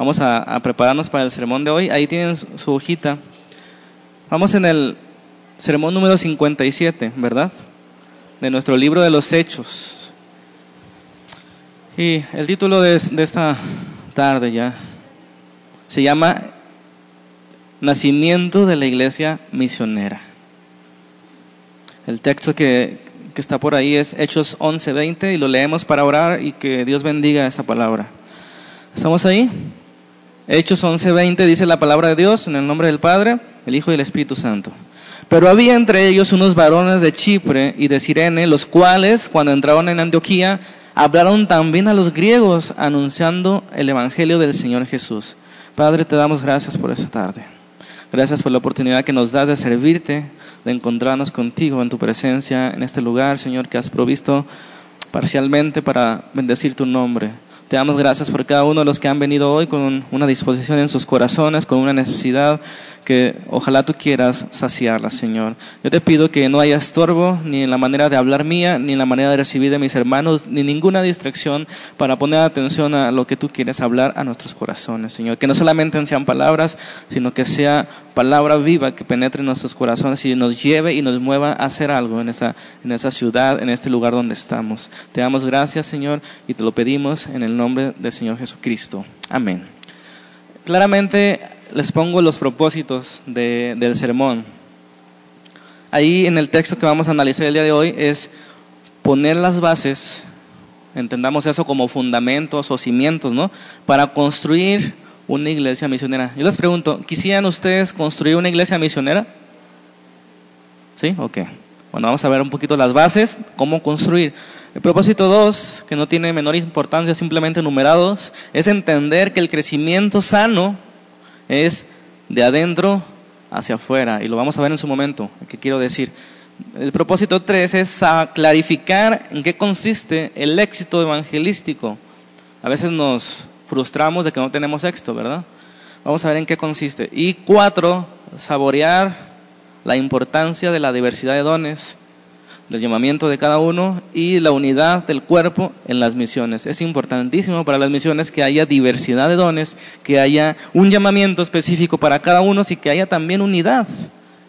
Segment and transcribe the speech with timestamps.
[0.00, 1.90] Vamos a, prepararnos para el sermón de hoy.
[1.90, 3.18] Ahí tienen su hojita.
[4.30, 4.96] Vamos en el
[5.58, 7.52] sermón número 57, ¿verdad?
[8.40, 10.10] De nuestro libro de los Hechos.
[11.98, 13.58] Y el título de, esta
[14.14, 14.74] tarde ya
[15.86, 16.44] se llama
[17.82, 20.22] Nacimiento de la Iglesia Misionera.
[22.06, 22.96] El texto que,
[23.34, 27.02] que está por ahí es Hechos 11:20 y lo leemos para orar y que Dios
[27.02, 28.08] bendiga esa palabra.
[28.94, 29.50] ¿Estamos ahí?
[30.48, 33.94] Hechos 11:20 dice la palabra de Dios en el nombre del Padre, el Hijo y
[33.94, 34.72] el Espíritu Santo.
[35.28, 39.88] Pero había entre ellos unos varones de Chipre y de Sirene, los cuales, cuando entraron
[39.88, 40.58] en Antioquía,
[40.94, 45.36] hablaron también a los griegos, anunciando el Evangelio del Señor Jesús.
[45.76, 47.44] Padre, te damos gracias por esta tarde.
[48.12, 50.24] Gracias por la oportunidad que nos das de servirte,
[50.64, 54.44] de encontrarnos contigo en tu presencia, en este lugar, Señor, que has provisto
[55.12, 57.30] parcialmente para bendecir tu nombre.
[57.70, 60.80] Te damos gracias por cada uno de los que han venido hoy con una disposición
[60.80, 62.60] en sus corazones, con una necesidad
[63.10, 65.56] que ojalá tú quieras saciarla, Señor.
[65.82, 68.92] Yo te pido que no haya estorbo ni en la manera de hablar mía, ni
[68.92, 73.10] en la manera de recibir de mis hermanos, ni ninguna distracción para poner atención a
[73.10, 75.38] lo que tú quieres hablar a nuestros corazones, Señor.
[75.38, 80.24] Que no solamente sean palabras, sino que sea palabra viva que penetre en nuestros corazones
[80.24, 83.70] y nos lleve y nos mueva a hacer algo en esa, en esa ciudad, en
[83.70, 84.88] este lugar donde estamos.
[85.10, 89.04] Te damos gracias, Señor, y te lo pedimos en el nombre del Señor Jesucristo.
[89.28, 89.64] Amén.
[90.64, 91.40] Claramente
[91.74, 94.44] les pongo los propósitos del sermón.
[95.90, 98.30] Ahí en el texto que vamos a analizar el día de hoy es
[99.02, 100.24] poner las bases,
[100.94, 103.50] entendamos eso como fundamentos o cimientos, ¿no?
[103.86, 104.94] Para construir
[105.26, 106.32] una iglesia misionera.
[106.36, 109.26] Yo les pregunto, ¿quisieran ustedes construir una iglesia misionera?
[110.96, 111.14] ¿Sí?
[111.18, 111.38] Ok.
[111.92, 114.32] Bueno, vamos a ver un poquito las bases, cómo construir.
[114.74, 120.22] El propósito 2, que no tiene menor importancia, simplemente numerados, es entender que el crecimiento
[120.22, 120.76] sano
[121.50, 121.84] es
[122.28, 123.02] de adentro
[123.50, 126.12] hacia afuera, y lo vamos a ver en su momento, ¿qué quiero decir?
[126.78, 128.00] El propósito 3 es
[128.34, 131.98] clarificar en qué consiste el éxito evangelístico.
[132.62, 135.42] A veces nos frustramos de que no tenemos éxito, ¿verdad?
[136.04, 137.08] Vamos a ver en qué consiste.
[137.12, 138.06] Y cuatro,
[138.36, 139.16] saborear
[139.84, 141.96] la importancia de la diversidad de dones
[142.70, 146.66] del llamamiento de cada uno y la unidad del cuerpo en las misiones.
[146.66, 151.98] Es importantísimo para las misiones que haya diversidad de dones, que haya un llamamiento específico
[151.98, 153.88] para cada uno y que haya también unidad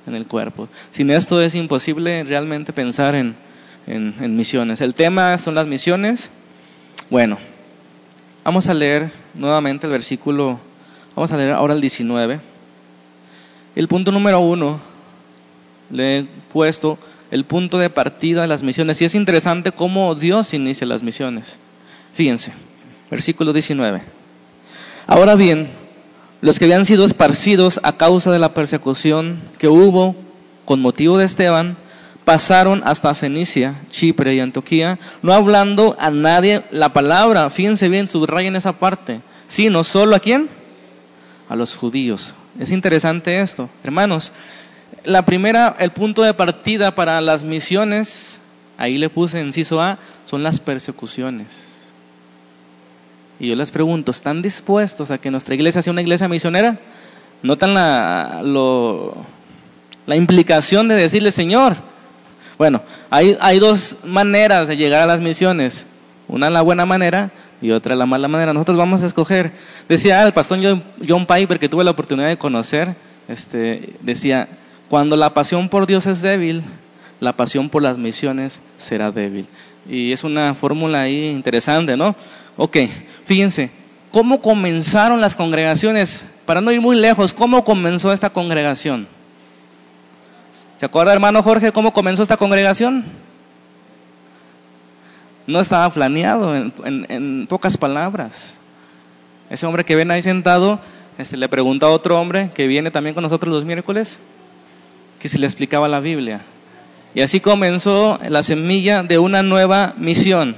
[0.05, 0.69] en el cuerpo.
[0.91, 3.35] Sin esto es imposible realmente pensar en,
[3.87, 4.81] en misiones.
[4.81, 6.29] El tema son las misiones.
[7.09, 7.39] Bueno,
[8.43, 10.59] vamos a leer nuevamente el versículo,
[11.15, 12.39] vamos a leer ahora el 19.
[13.75, 14.79] El punto número uno
[15.89, 16.99] le he puesto
[17.31, 19.01] el punto de partida de las misiones.
[19.01, 21.59] Y es interesante cómo Dios inicia las misiones.
[22.13, 22.51] Fíjense,
[23.09, 24.01] versículo 19.
[25.07, 25.69] Ahora bien,
[26.41, 30.15] los que habían sido esparcidos a causa de la persecución que hubo
[30.65, 31.77] con motivo de Esteban,
[32.25, 37.49] pasaron hasta Fenicia, Chipre y Antioquía, no hablando a nadie la palabra.
[37.49, 39.21] Fíjense bien, subrayen esa parte.
[39.47, 40.49] Sino solo a quién?
[41.49, 42.33] A los judíos.
[42.59, 43.69] Es interesante esto.
[43.83, 44.31] Hermanos,
[45.03, 48.39] la primera, el punto de partida para las misiones,
[48.77, 51.71] ahí le puse inciso A, son las persecuciones.
[53.39, 56.77] Y yo les pregunto, ¿están dispuestos a que nuestra iglesia sea una iglesia misionera?
[57.41, 58.41] ¿Notan la,
[60.05, 61.75] la implicación de decirle, Señor?
[62.61, 65.87] Bueno, hay, dos maneras de llegar a las misiones.
[66.27, 68.53] Una la buena manera y otra la mala manera.
[68.53, 69.51] Nosotros vamos a escoger.
[69.89, 72.95] Decía el pastor John, John Piper, que tuve la oportunidad de conocer,
[73.27, 74.47] este, decía,
[74.91, 76.63] cuando la pasión por Dios es débil,
[77.21, 79.47] la pasión por las misiones será débil.
[79.89, 82.13] Y es una fórmula ahí interesante, ¿no?
[82.57, 82.75] Ok,
[83.23, 83.71] fíjense,
[84.11, 86.25] ¿cómo comenzaron las congregaciones?
[86.45, 89.07] Para no ir muy lejos, ¿cómo comenzó esta congregación?
[90.75, 93.05] ¿Se acuerda, hermano Jorge, cómo comenzó esta congregación?
[95.47, 98.57] No estaba planeado, en, pocas palabras.
[99.49, 100.81] Ese hombre que viene ahí sentado,
[101.17, 104.19] este, le pregunta a otro hombre que viene también con nosotros los miércoles,
[105.21, 106.41] que se le explicaba la Biblia.
[107.13, 110.55] Y así comenzó la semilla de una nueva misión.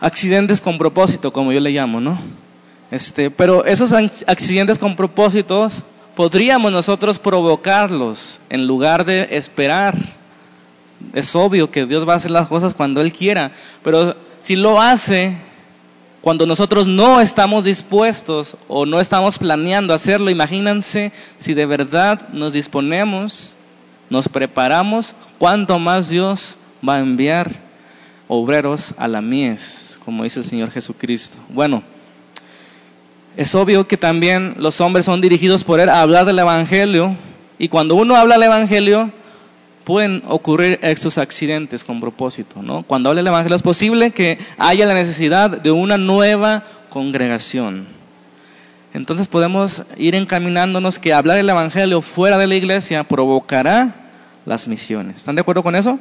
[0.00, 2.18] Accidentes con propósito, como yo le llamo, ¿no?
[2.90, 5.82] Este, pero esos accidentes con propósitos
[6.16, 9.94] podríamos nosotros provocarlos en lugar de esperar.
[11.12, 13.52] Es obvio que Dios va a hacer las cosas cuando Él quiera,
[13.82, 15.36] pero si lo hace
[16.20, 22.52] cuando nosotros no estamos dispuestos o no estamos planeando hacerlo, imagínense si de verdad nos
[22.52, 23.56] disponemos,
[24.10, 26.56] nos preparamos, cuánto más Dios
[26.86, 27.50] va a enviar
[28.28, 31.38] obreros a la mies, como dice el Señor Jesucristo.
[31.48, 31.82] Bueno,
[33.36, 37.16] Es obvio que también los hombres son dirigidos por Él a hablar del Evangelio.
[37.58, 39.12] Y cuando uno habla del Evangelio,
[39.90, 42.62] pueden ocurrir estos accidentes con propósito.
[42.62, 42.84] ¿no?
[42.84, 47.88] Cuando habla del Evangelio es posible que haya la necesidad de una nueva congregación.
[48.94, 53.96] Entonces podemos ir encaminándonos que hablar del Evangelio fuera de la iglesia provocará
[54.46, 55.16] las misiones.
[55.16, 55.98] ¿Están de acuerdo con eso?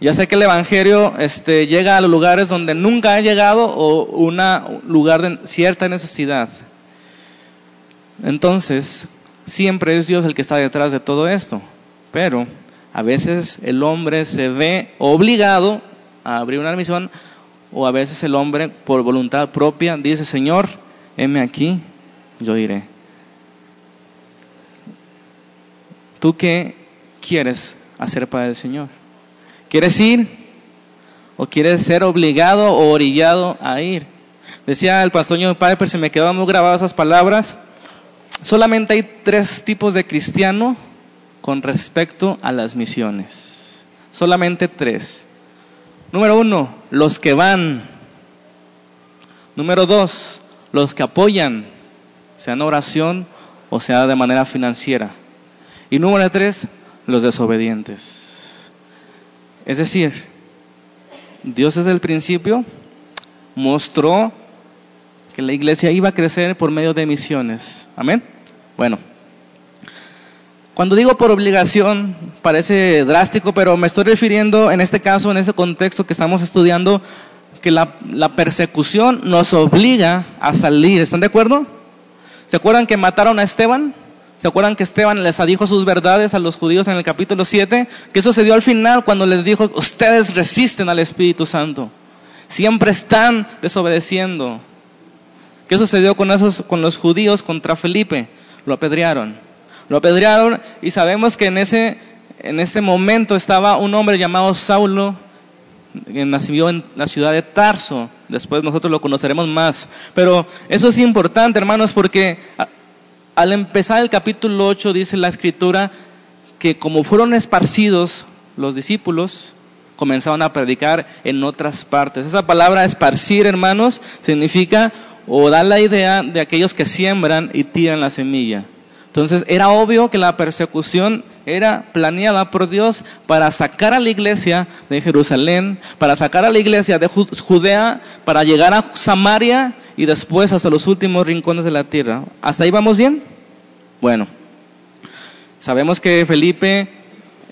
[0.00, 4.06] Ya sé que el Evangelio este, llega a los lugares donde nunca ha llegado o
[4.06, 4.40] un
[4.88, 6.48] lugar de cierta necesidad.
[8.24, 9.06] Entonces,
[9.46, 11.62] siempre es Dios el que está detrás de todo esto.
[12.14, 12.46] Pero
[12.92, 15.82] a veces el hombre se ve obligado
[16.22, 17.10] a abrir una misión
[17.72, 20.68] o a veces el hombre por voluntad propia dice, Señor,
[21.16, 21.80] heme aquí,
[22.38, 22.84] yo iré.
[26.20, 26.76] ¿Tú qué
[27.20, 28.86] quieres hacer para el Señor?
[29.68, 30.28] ¿Quieres ir?
[31.36, 34.06] ¿O quieres ser obligado o orillado a ir?
[34.68, 37.58] Decía el pastor Padre, pero se me quedaban muy grabadas esas palabras.
[38.40, 40.76] Solamente hay tres tipos de cristiano
[41.44, 43.84] con respecto a las misiones.
[44.12, 45.26] Solamente tres.
[46.10, 47.82] Número uno, los que van.
[49.54, 50.40] Número dos,
[50.72, 51.66] los que apoyan,
[52.38, 53.26] sea en oración
[53.68, 55.10] o sea de manera financiera.
[55.90, 56.66] Y número tres,
[57.06, 58.72] los desobedientes.
[59.66, 60.24] Es decir,
[61.42, 62.64] Dios desde el principio
[63.54, 64.32] mostró
[65.36, 67.86] que la iglesia iba a crecer por medio de misiones.
[67.96, 68.22] Amén.
[68.78, 68.98] Bueno,
[70.74, 75.52] cuando digo por obligación, parece drástico, pero me estoy refiriendo en este caso, en ese
[75.52, 77.00] contexto que estamos estudiando,
[77.62, 77.94] que la,
[78.34, 81.00] persecución nos obliga a salir.
[81.00, 81.64] ¿Están de acuerdo?
[82.48, 83.94] ¿Se acuerdan que mataron a Esteban?
[84.38, 87.88] ¿Se acuerdan que Esteban les dijo sus verdades a los judíos en el capítulo 7?
[88.12, 91.88] ¿Qué sucedió al final cuando les dijo, ustedes resisten al Espíritu Santo?
[92.48, 94.60] Siempre están desobedeciendo.
[95.68, 98.26] ¿Qué sucedió con, esos, con los judíos contra Felipe?
[98.66, 99.53] Lo apedrearon.
[99.88, 101.98] Lo apedrearon y sabemos que en ese,
[102.40, 105.16] en ese momento estaba un hombre llamado Saulo,
[106.12, 108.08] que nació en la ciudad de Tarso.
[108.28, 109.88] Después nosotros lo conoceremos más.
[110.14, 112.38] Pero eso es importante, hermanos, porque
[113.34, 115.90] al empezar el capítulo 8 dice la escritura
[116.58, 118.26] que como fueron esparcidos
[118.56, 119.54] los discípulos,
[119.96, 122.26] comenzaron a predicar en otras partes.
[122.26, 124.92] Esa palabra esparcir, hermanos, significa
[125.26, 128.64] o da la idea de aquellos que siembran y tiran la semilla.
[129.14, 134.66] Entonces era obvio que la persecución era planeada por Dios para sacar a la iglesia
[134.90, 140.52] de Jerusalén, para sacar a la iglesia de Judea, para llegar a Samaria y después
[140.52, 142.24] hasta los últimos rincones de la tierra.
[142.42, 143.22] ¿Hasta ahí vamos bien?
[144.00, 144.26] Bueno,
[145.60, 146.88] sabemos que Felipe,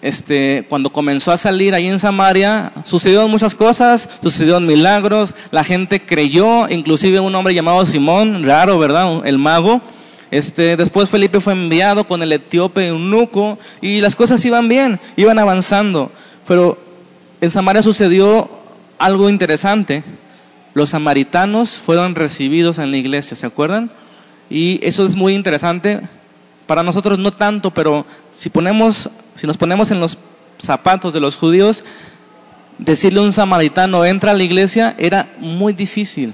[0.01, 6.01] este, cuando comenzó a salir ahí en Samaria, sucedieron muchas cosas, sucedieron milagros, la gente
[6.01, 9.25] creyó, inclusive un hombre llamado Simón, raro, ¿verdad?
[9.25, 9.81] El mago.
[10.33, 15.39] Este, después Felipe fue enviado con el etíope eunuco y las cosas iban bien, iban
[15.39, 16.11] avanzando.
[16.49, 16.77] Pero
[17.41, 18.51] en Samaria sucedió
[18.99, 20.03] algo interesante
[20.75, 23.91] los samaritanos fueron recibidos en la iglesia, ¿se acuerdan?
[24.49, 26.01] Y eso es muy interesante.
[26.67, 30.17] Para nosotros no tanto, pero si ponemos, si nos ponemos en los
[30.59, 31.85] zapatos de los judíos,
[32.79, 36.33] decirle a un samaritano entra a la iglesia era muy difícil.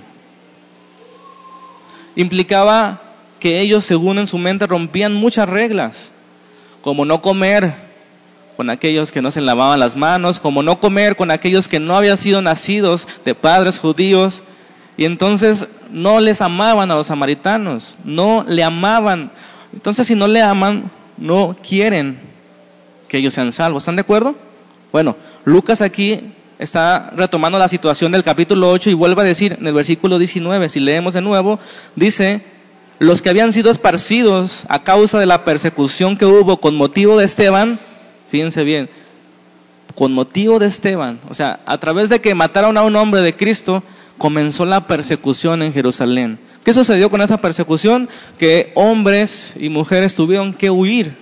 [2.15, 3.01] Implicaba
[3.41, 6.13] que ellos, según en su mente, rompían muchas reglas,
[6.83, 7.75] como no comer
[8.57, 11.97] con aquellos que no se lavaban las manos, como no comer con aquellos que no
[11.97, 14.43] habían sido nacidos de padres judíos.
[14.97, 19.31] Y entonces no les amaban a los samaritanos, no le amaban.
[19.73, 22.19] Entonces si no le aman, no quieren
[23.07, 23.85] que ellos sean salvos.
[23.85, 24.35] ¿Están de acuerdo?
[24.91, 26.21] Bueno, Lucas aquí
[26.59, 30.69] está retomando la situación del capítulo 8 y vuelve a decir en el versículo 19,
[30.69, 31.61] si leemos de nuevo,
[31.95, 32.43] dice,
[32.99, 37.25] los que habían sido esparcidos a causa de la persecución que hubo con motivo de
[37.25, 37.81] Esteban,
[38.31, 38.91] Fíjense bien,
[39.95, 43.35] con motivo de Esteban, o sea, a través de que mataron a un hombre de
[43.35, 43.83] Cristo,
[44.19, 46.39] comenzó la persecución en Jerusalén.
[46.63, 48.09] ¿Qué sucedió con esa persecución?
[48.39, 51.17] Que hombres y mujeres tuvieron que huir.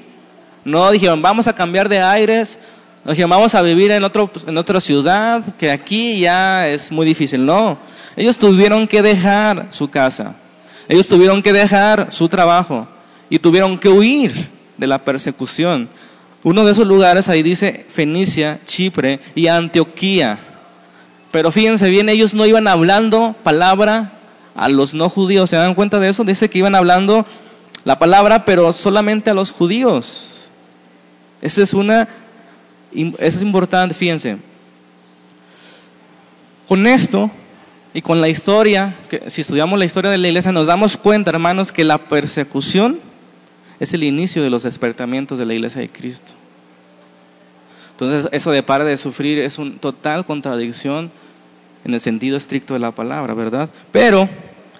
[0.65, 2.59] No dijeron, vamos a cambiar de aires,
[3.05, 7.07] no dijeron, vamos a vivir en, otro, en otra ciudad, que aquí ya es muy
[7.07, 7.47] difícil.
[7.47, 7.79] No,
[8.17, 10.35] ellos tuvieron que dejar su casa,
[10.89, 12.87] ellos tuvieron que dejar su trabajo
[13.29, 15.89] y tuvieron que huir de la persecución.
[16.43, 20.39] Uno de esos lugares ahí dice Fenicia, Chipre y Antioquía.
[21.33, 24.13] Pero fíjense bien, ellos no iban hablando palabra
[24.55, 25.51] a los no judíos.
[25.51, 26.25] ¿Se dan cuenta de eso?
[26.25, 27.27] Dice que iban hablando
[27.85, 30.49] la palabra, pero solamente a los judíos.
[31.43, 32.09] Esa es una,
[32.93, 34.39] eso es importante, fíjense.
[36.69, 37.31] Con esto,
[37.97, 38.95] Y con la historia,
[39.29, 42.99] si estudiamos la historia de la iglesia, nos damos cuenta, hermanos, que la persecución
[43.81, 46.33] es el inicio de los despertamientos de la iglesia de Cristo.
[47.93, 51.11] Entonces, eso de para de sufrir es una total contradicción
[51.87, 53.71] en el sentido estricto de la palabra, ¿verdad?
[53.93, 54.29] Pero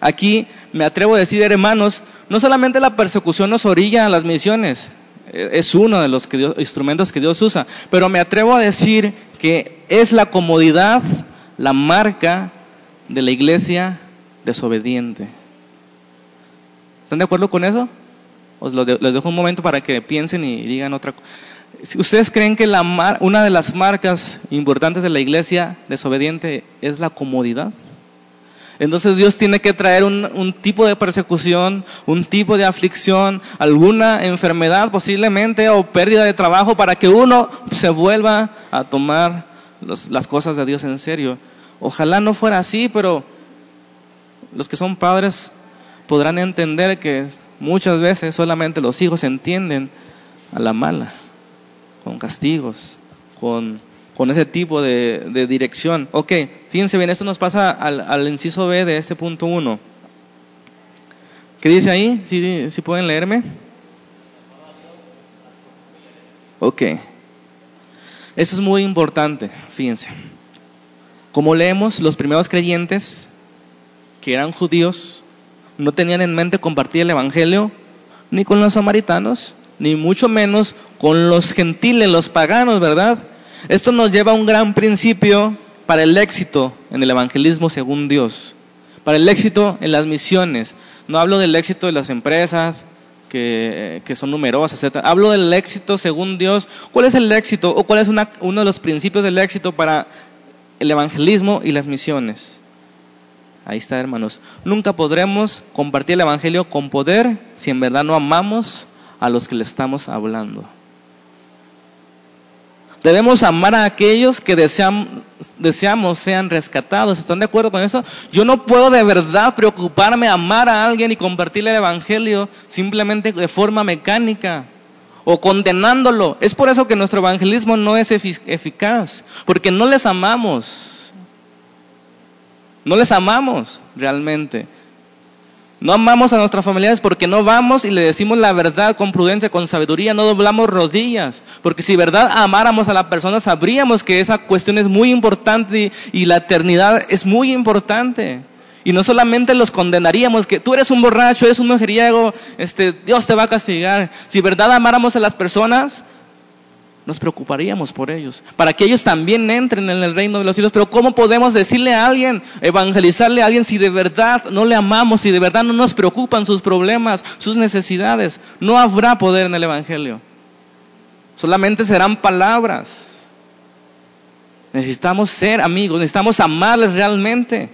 [0.03, 4.91] aquí me atrevo a decir, hermanos, no solamente la persecución nos orilla a las misiones,
[5.33, 9.79] e, es uno de los instrumentos que Dios usa, pero me atrevo a decir que
[9.89, 11.03] es la comodidad,
[11.57, 12.53] la marca
[13.09, 13.99] de la iglesia
[14.45, 15.29] desobediente.
[17.05, 17.89] ¿Están de acuerdo con eso?
[18.59, 21.27] Os les dejo un momento para que piensen y digan otra cosa.
[21.99, 22.83] ¿Ustedes creen que la,
[23.21, 27.73] una de las marcas importantes de la iglesia desobediente es la comodidad?
[28.79, 34.25] Entonces Dios tiene que traer un, un, tipo de persecución, un tipo de aflicción, alguna
[34.27, 39.47] enfermedad posiblemente o pérdida de trabajo para que uno se vuelva a tomar
[40.11, 41.39] las cosas de Dios en serio.
[41.81, 43.25] Ojalá no fuera así, pero
[44.55, 45.53] los que son padres
[46.07, 47.27] podrán entender que
[47.61, 49.91] muchas veces solamente los hijos entienden
[50.55, 51.13] a la mala,
[52.05, 52.99] con castigos,
[53.41, 53.79] con,
[54.31, 56.09] ese tipo de, dirección.
[56.13, 56.33] Ok,
[56.71, 59.79] fíjense bien, esto nos pasa al, inciso B de este punto 1.
[61.61, 62.23] ¿Qué dice ahí?
[62.27, 63.43] ¿Sí, ¿Sí pueden leerme?
[66.61, 66.83] Ok.
[68.37, 70.09] Eso es muy importante, fíjense.
[71.37, 73.29] Como leemos, los primeros creyentes,
[74.23, 75.23] que eran judíos,
[75.77, 77.71] no tenían en mente compartir el Evangelio
[78.31, 83.23] ni con los samaritanos, ni mucho menos con los gentiles, los paganos, ¿verdad?
[83.69, 88.55] Esto nos lleva a un gran principio para el éxito en el evangelismo según Dios,
[89.05, 90.75] para el éxito en las misiones.
[91.07, 92.87] No hablo del éxito de las empresas,
[93.29, 95.01] que, son numerosas, etc.
[95.05, 96.67] Hablo del éxito según Dios.
[96.93, 100.07] ¿Cuál es el éxito o cuál es uno de los principios del éxito para
[100.81, 102.61] el evangelismo y las misiones.
[103.65, 104.41] Ahí está, hermanos.
[104.65, 108.87] Nunca podremos compartir el evangelio con poder si en verdad no amamos
[109.19, 110.65] a los que le estamos hablando.
[113.03, 117.19] Debemos amar a aquellos que deseamos, sean rescatados.
[117.19, 118.05] ¿Están de acuerdo con eso?
[118.33, 123.49] Yo no puedo de verdad preocuparme, amar a alguien y compartirle el Evangelio simplemente de
[123.49, 124.65] forma mecánica
[125.29, 126.39] o condenándolo.
[126.41, 131.13] Es por eso que nuestro evangelismo no es eficaz, porque no les amamos.
[132.85, 134.69] No les amamos realmente.
[135.81, 139.51] No amamos a nuestras familiares porque no vamos y le decimos la verdad con prudencia,
[139.51, 141.43] con sabiduría, no doblamos rodillas.
[141.61, 146.21] Porque si verdad amáramos a la persona, sabríamos que esa cuestión es muy importante y,
[146.21, 148.43] y la eternidad es muy importante.
[148.87, 153.27] Y no solamente los condenaríamos, que tú eres un borracho, eres un mujeriego, este, Dios
[153.27, 154.13] te va a castigar.
[154.29, 156.05] Si verdad amáramos a las personas,
[157.05, 160.71] nos preocuparíamos por ellos, para que ellos también entren en el reino de los cielos.
[160.71, 165.23] Pero ¿cómo podemos decirle a alguien, evangelizarle a alguien si de verdad no le amamos,
[165.23, 168.39] si de verdad no nos preocupan sus problemas, sus necesidades?
[168.61, 170.21] No habrá poder en el Evangelio.
[171.35, 173.27] Solamente serán palabras.
[174.73, 177.69] Necesitamos ser amigos, necesitamos amarles realmente.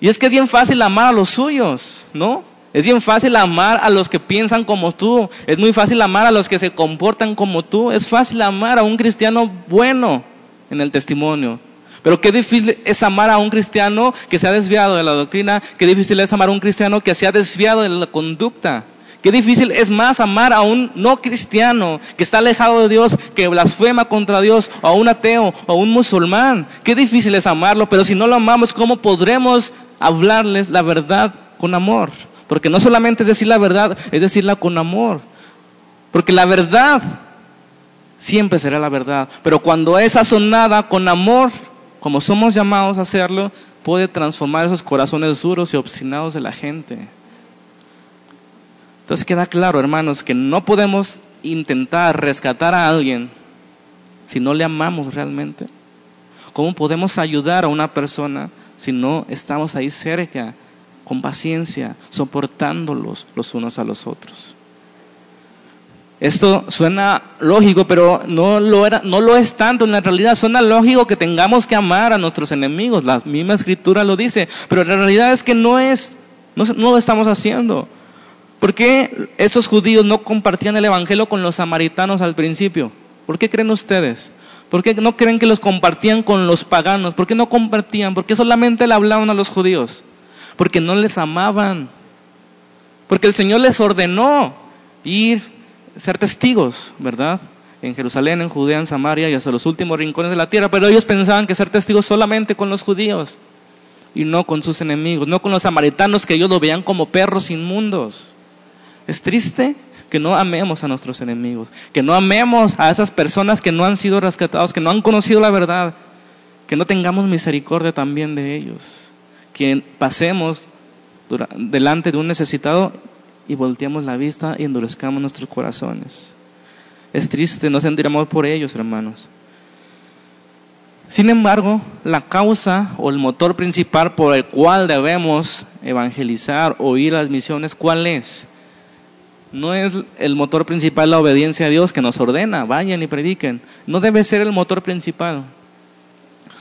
[0.00, 2.44] Y es que es bien fácil amar a los suyos, ¿no?
[2.72, 5.30] Es bien fácil amar a los que piensan como tú.
[5.46, 7.90] Es muy fácil amar a los que se comportan como tú.
[7.90, 10.22] Es fácil amar a un cristiano bueno
[10.70, 11.58] en el testimonio.
[12.02, 15.62] Pero qué difícil es amar a un cristiano que se ha desviado de la doctrina.
[15.78, 18.84] Qué difícil es amar a un cristiano que se ha desviado de la conducta.
[19.26, 23.48] Qué difícil es más amar a un no cristiano que está alejado de Dios, que
[23.48, 26.68] blasfema contra Dios, o a un ateo, o a un musulmán.
[26.84, 31.74] Qué difícil es amarlo, pero si no lo amamos, ¿cómo podremos hablarles la verdad con
[31.74, 32.10] amor?
[32.46, 35.20] Porque no solamente es decir la verdad, es decirla con amor.
[36.12, 37.02] Porque la verdad
[38.18, 39.28] siempre será la verdad.
[39.42, 41.50] Pero cuando es sazonada con amor,
[41.98, 43.50] como somos llamados a hacerlo,
[43.82, 47.08] puede transformar esos corazones duros y obstinados de la gente.
[49.06, 53.30] Entonces queda claro, hermanos, que no podemos intentar rescatar a alguien
[54.26, 55.68] si no le amamos realmente.
[56.52, 60.54] ¿Cómo podemos ayudar a una persona si no estamos ahí cerca,
[61.04, 64.56] con paciencia, soportándolos los unos a los otros?
[66.18, 69.84] Esto suena lógico, pero no lo, era, no lo es tanto.
[69.84, 73.04] En la realidad suena lógico que tengamos que amar a nuestros enemigos.
[73.04, 74.48] La misma escritura lo dice.
[74.68, 76.10] Pero la realidad es que no es,
[76.56, 77.86] no, no lo estamos haciendo.
[78.58, 82.90] ¿Por qué esos judíos no compartían el Evangelio con los samaritanos al principio?
[83.26, 84.32] ¿Por qué creen ustedes?
[84.70, 87.14] ¿Por qué no creen que los compartían con los paganos?
[87.14, 88.14] ¿Por qué no compartían?
[88.14, 90.02] ¿Por qué solamente le hablaban a los judíos?
[90.56, 91.88] Porque no les amaban.
[93.08, 94.54] Porque el Señor les ordenó
[95.04, 95.42] ir,
[95.96, 97.40] ser testigos, ¿verdad?
[97.82, 100.88] en Jerusalén, en Judea, en Samaria y hasta los últimos rincones de la tierra, pero
[100.88, 103.38] ellos pensaban que ser testigos solamente con los judíos
[104.14, 107.50] y no con sus enemigos, no con los samaritanos que ellos lo veían como perros
[107.50, 108.35] inmundos.
[109.06, 109.76] Es triste
[110.10, 113.96] que no amemos a nuestros enemigos, que no amemos a esas personas que no han
[113.96, 115.94] sido rescatados, que no han conocido la verdad,
[116.66, 119.10] que no tengamos misericordia también de ellos,
[119.52, 120.64] que pasemos
[121.56, 122.92] delante de un necesitado
[123.48, 126.36] y volteamos la vista y endurezcamos nuestros corazones.
[127.12, 129.28] Es triste no sentir amor por ellos, hermanos.
[131.08, 137.14] Sin embargo, la causa o el motor principal por el cual debemos evangelizar o ir
[137.14, 138.48] a las misiones, ¿cuál es?
[139.52, 143.60] No es el motor principal la obediencia a Dios que nos ordena, vayan y prediquen.
[143.86, 145.44] No debe ser el motor principal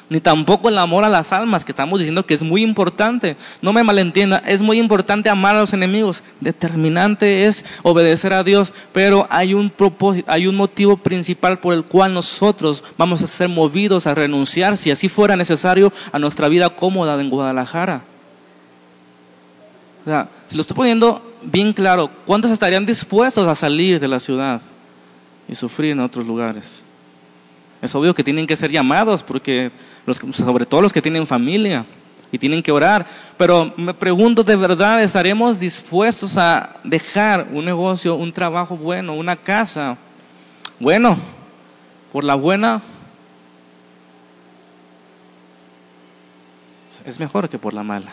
[0.10, 3.36] ni tampoco el amor a las almas, que estamos diciendo que es muy importante.
[3.62, 6.24] No me malentienda, es muy importante amar a los enemigos.
[6.42, 11.84] Determinante es obedecer a Dios, pero hay un propósito, hay un motivo principal por el
[11.84, 16.70] cual nosotros vamos a ser movidos a renunciar, si así fuera necesario, a nuestra vida
[16.70, 18.02] cómoda en Guadalajara.
[20.06, 24.20] O sea, si lo estoy poniendo bien claro, ¿cuántos estarían dispuestos a salir de la
[24.20, 24.62] ciudad
[25.48, 26.84] y sufrir en otros lugares?
[27.82, 29.72] Es obvio que tienen que ser llamados, porque
[30.32, 31.86] sobre todo los que tienen familia
[32.32, 33.06] y tienen que orar.
[33.38, 39.36] Pero me pregunto, ¿de verdad estaremos dispuestos a dejar un negocio, un trabajo bueno, una
[39.36, 39.98] casa?
[40.80, 41.18] Bueno,
[42.12, 42.82] por la buena
[47.06, 48.12] es mejor que por la mala.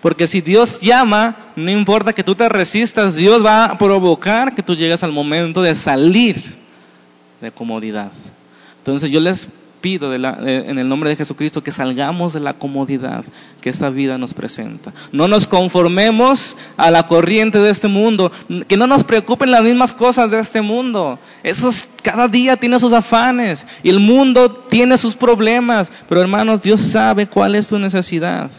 [0.00, 4.62] Porque si Dios llama, no importa que tú te resistas, Dios va a provocar que
[4.62, 6.36] tú llegues al momento de salir
[7.40, 8.12] de comodidad.
[8.78, 9.48] Entonces yo les
[9.80, 13.22] pido en el nombre de Jesucristo que salgamos de la comodidad
[13.60, 14.94] que esta vida nos presenta.
[15.12, 18.32] No nos conformemos a la corriente de este mundo,
[18.66, 21.18] que no nos preocupen las mismas cosas de este mundo.
[22.02, 27.26] Cada día tiene sus afanes y el mundo tiene sus problemas, pero hermanos, Dios sabe
[27.26, 28.50] cuál es su necesidad.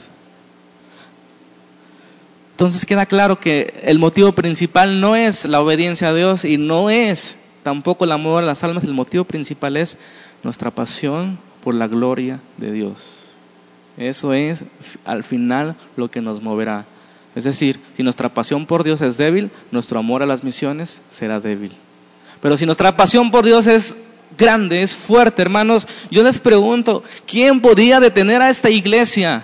[2.55, 6.89] Entonces queda claro que el motivo principal no es la obediencia a Dios y no
[6.89, 9.97] es tampoco el amor a las almas, el motivo principal es
[10.41, 13.25] nuestra pasión por la gloria de Dios.
[13.97, 14.63] Eso es
[15.03, 16.85] al final lo que nos moverá.
[17.35, 21.41] Es decir, si nuestra pasión por Dios es débil, nuestro amor a las misiones será
[21.41, 21.73] débil.
[22.41, 23.97] Pero si nuestra pasión por Dios es
[24.37, 29.43] grande, es fuerte, hermanos, yo les pregunto, ¿quién podía detener a esta iglesia?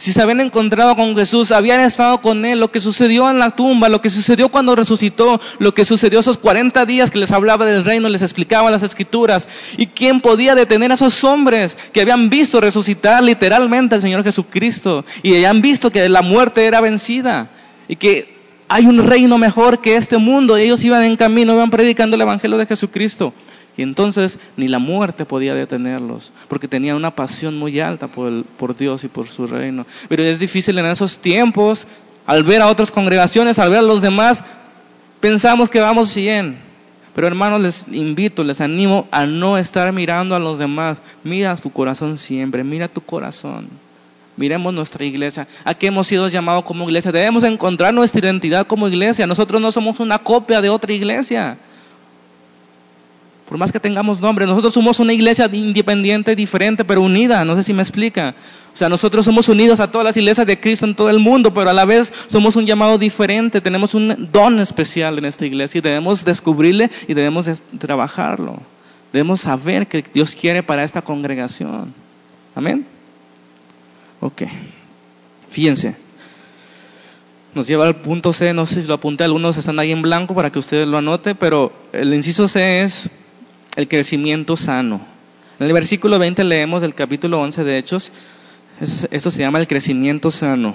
[0.00, 3.50] Si se habían encontrado con Jesús, habían estado con Él, lo que sucedió en la
[3.50, 7.66] tumba, lo que sucedió cuando resucitó, lo que sucedió esos 40 días que les hablaba
[7.66, 9.46] del reino, les explicaba las escrituras.
[9.76, 15.04] ¿Y quién podía detener a esos hombres que habían visto resucitar literalmente al Señor Jesucristo
[15.22, 17.50] y habían visto que la muerte era vencida
[17.86, 20.56] y que hay un reino mejor que este mundo?
[20.56, 23.34] Y ellos iban en camino, iban predicando el Evangelio de Jesucristo.
[23.80, 29.04] Y entonces ni la muerte podía detenerlos, porque tenían una pasión muy alta por, Dios
[29.04, 29.86] y por su reino.
[30.06, 31.86] Pero es difícil en esos tiempos,
[32.26, 34.44] al ver a otras congregaciones, al ver a los demás,
[35.20, 36.58] pensamos que vamos bien.
[37.14, 41.00] Pero hermanos, les invito, les animo a no estar mirando a los demás.
[41.24, 43.66] Mira tu corazón siempre, mira tu corazón.
[44.36, 45.48] Miremos nuestra iglesia.
[45.64, 47.12] ¿A qué hemos sido llamados como iglesia?
[47.12, 49.26] Debemos encontrar nuestra identidad como iglesia.
[49.26, 51.56] Nosotros no somos una copia de otra iglesia
[53.50, 57.64] por más que tengamos nombre, nosotros somos una iglesia independiente, diferente, pero unida, no sé
[57.64, 58.36] si me explica.
[58.72, 61.52] O sea, nosotros somos unidos a todas las iglesias de Cristo en todo el mundo,
[61.52, 65.80] pero a la vez somos un llamado diferente, tenemos un don especial en esta iglesia
[65.80, 68.60] y debemos descubrirle y debemos trabajarlo.
[69.12, 71.92] Debemos saber que Dios quiere para esta congregación.
[72.54, 72.86] Amén.
[74.20, 74.42] Ok.
[75.50, 75.96] Fíjense.
[77.56, 80.36] Nos lleva al punto C, no sé si lo apunté, algunos están ahí en blanco
[80.36, 83.10] para que ustedes lo anoten, pero el inciso C es
[83.80, 85.00] el crecimiento sano.
[85.58, 88.12] En el versículo 20 leemos del capítulo 11 de Hechos,
[89.10, 90.74] esto se llama el crecimiento sano.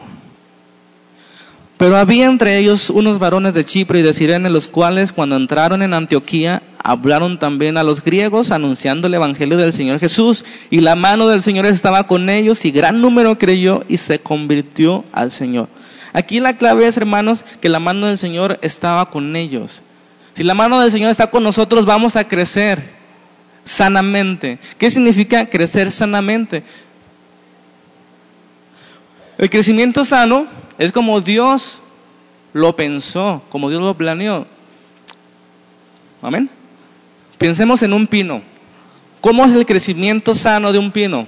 [1.78, 5.82] Pero había entre ellos unos varones de Chipre y de Sirene, los cuales cuando entraron
[5.82, 10.46] en Antioquía hablaron también a los griegos anunciando el Evangelio del Señor Jesús.
[10.70, 15.04] Y la mano del Señor estaba con ellos y gran número creyó y se convirtió
[15.12, 15.68] al Señor.
[16.14, 19.82] Aquí la clave es, hermanos, que la mano del Señor estaba con ellos.
[20.34, 22.95] Si la mano del Señor está con nosotros, vamos a crecer
[23.66, 24.60] sanamente.
[24.78, 26.64] ¿Qué significa crecer sanamente?
[29.38, 30.48] El crecimiento sano
[30.78, 31.82] es como Dios
[32.54, 34.48] lo pensó, como Dios lo planeó.
[36.22, 36.50] Amén.
[37.38, 38.42] Pensemos en un pino.
[39.20, 41.28] ¿Cómo es el crecimiento sano de un pino?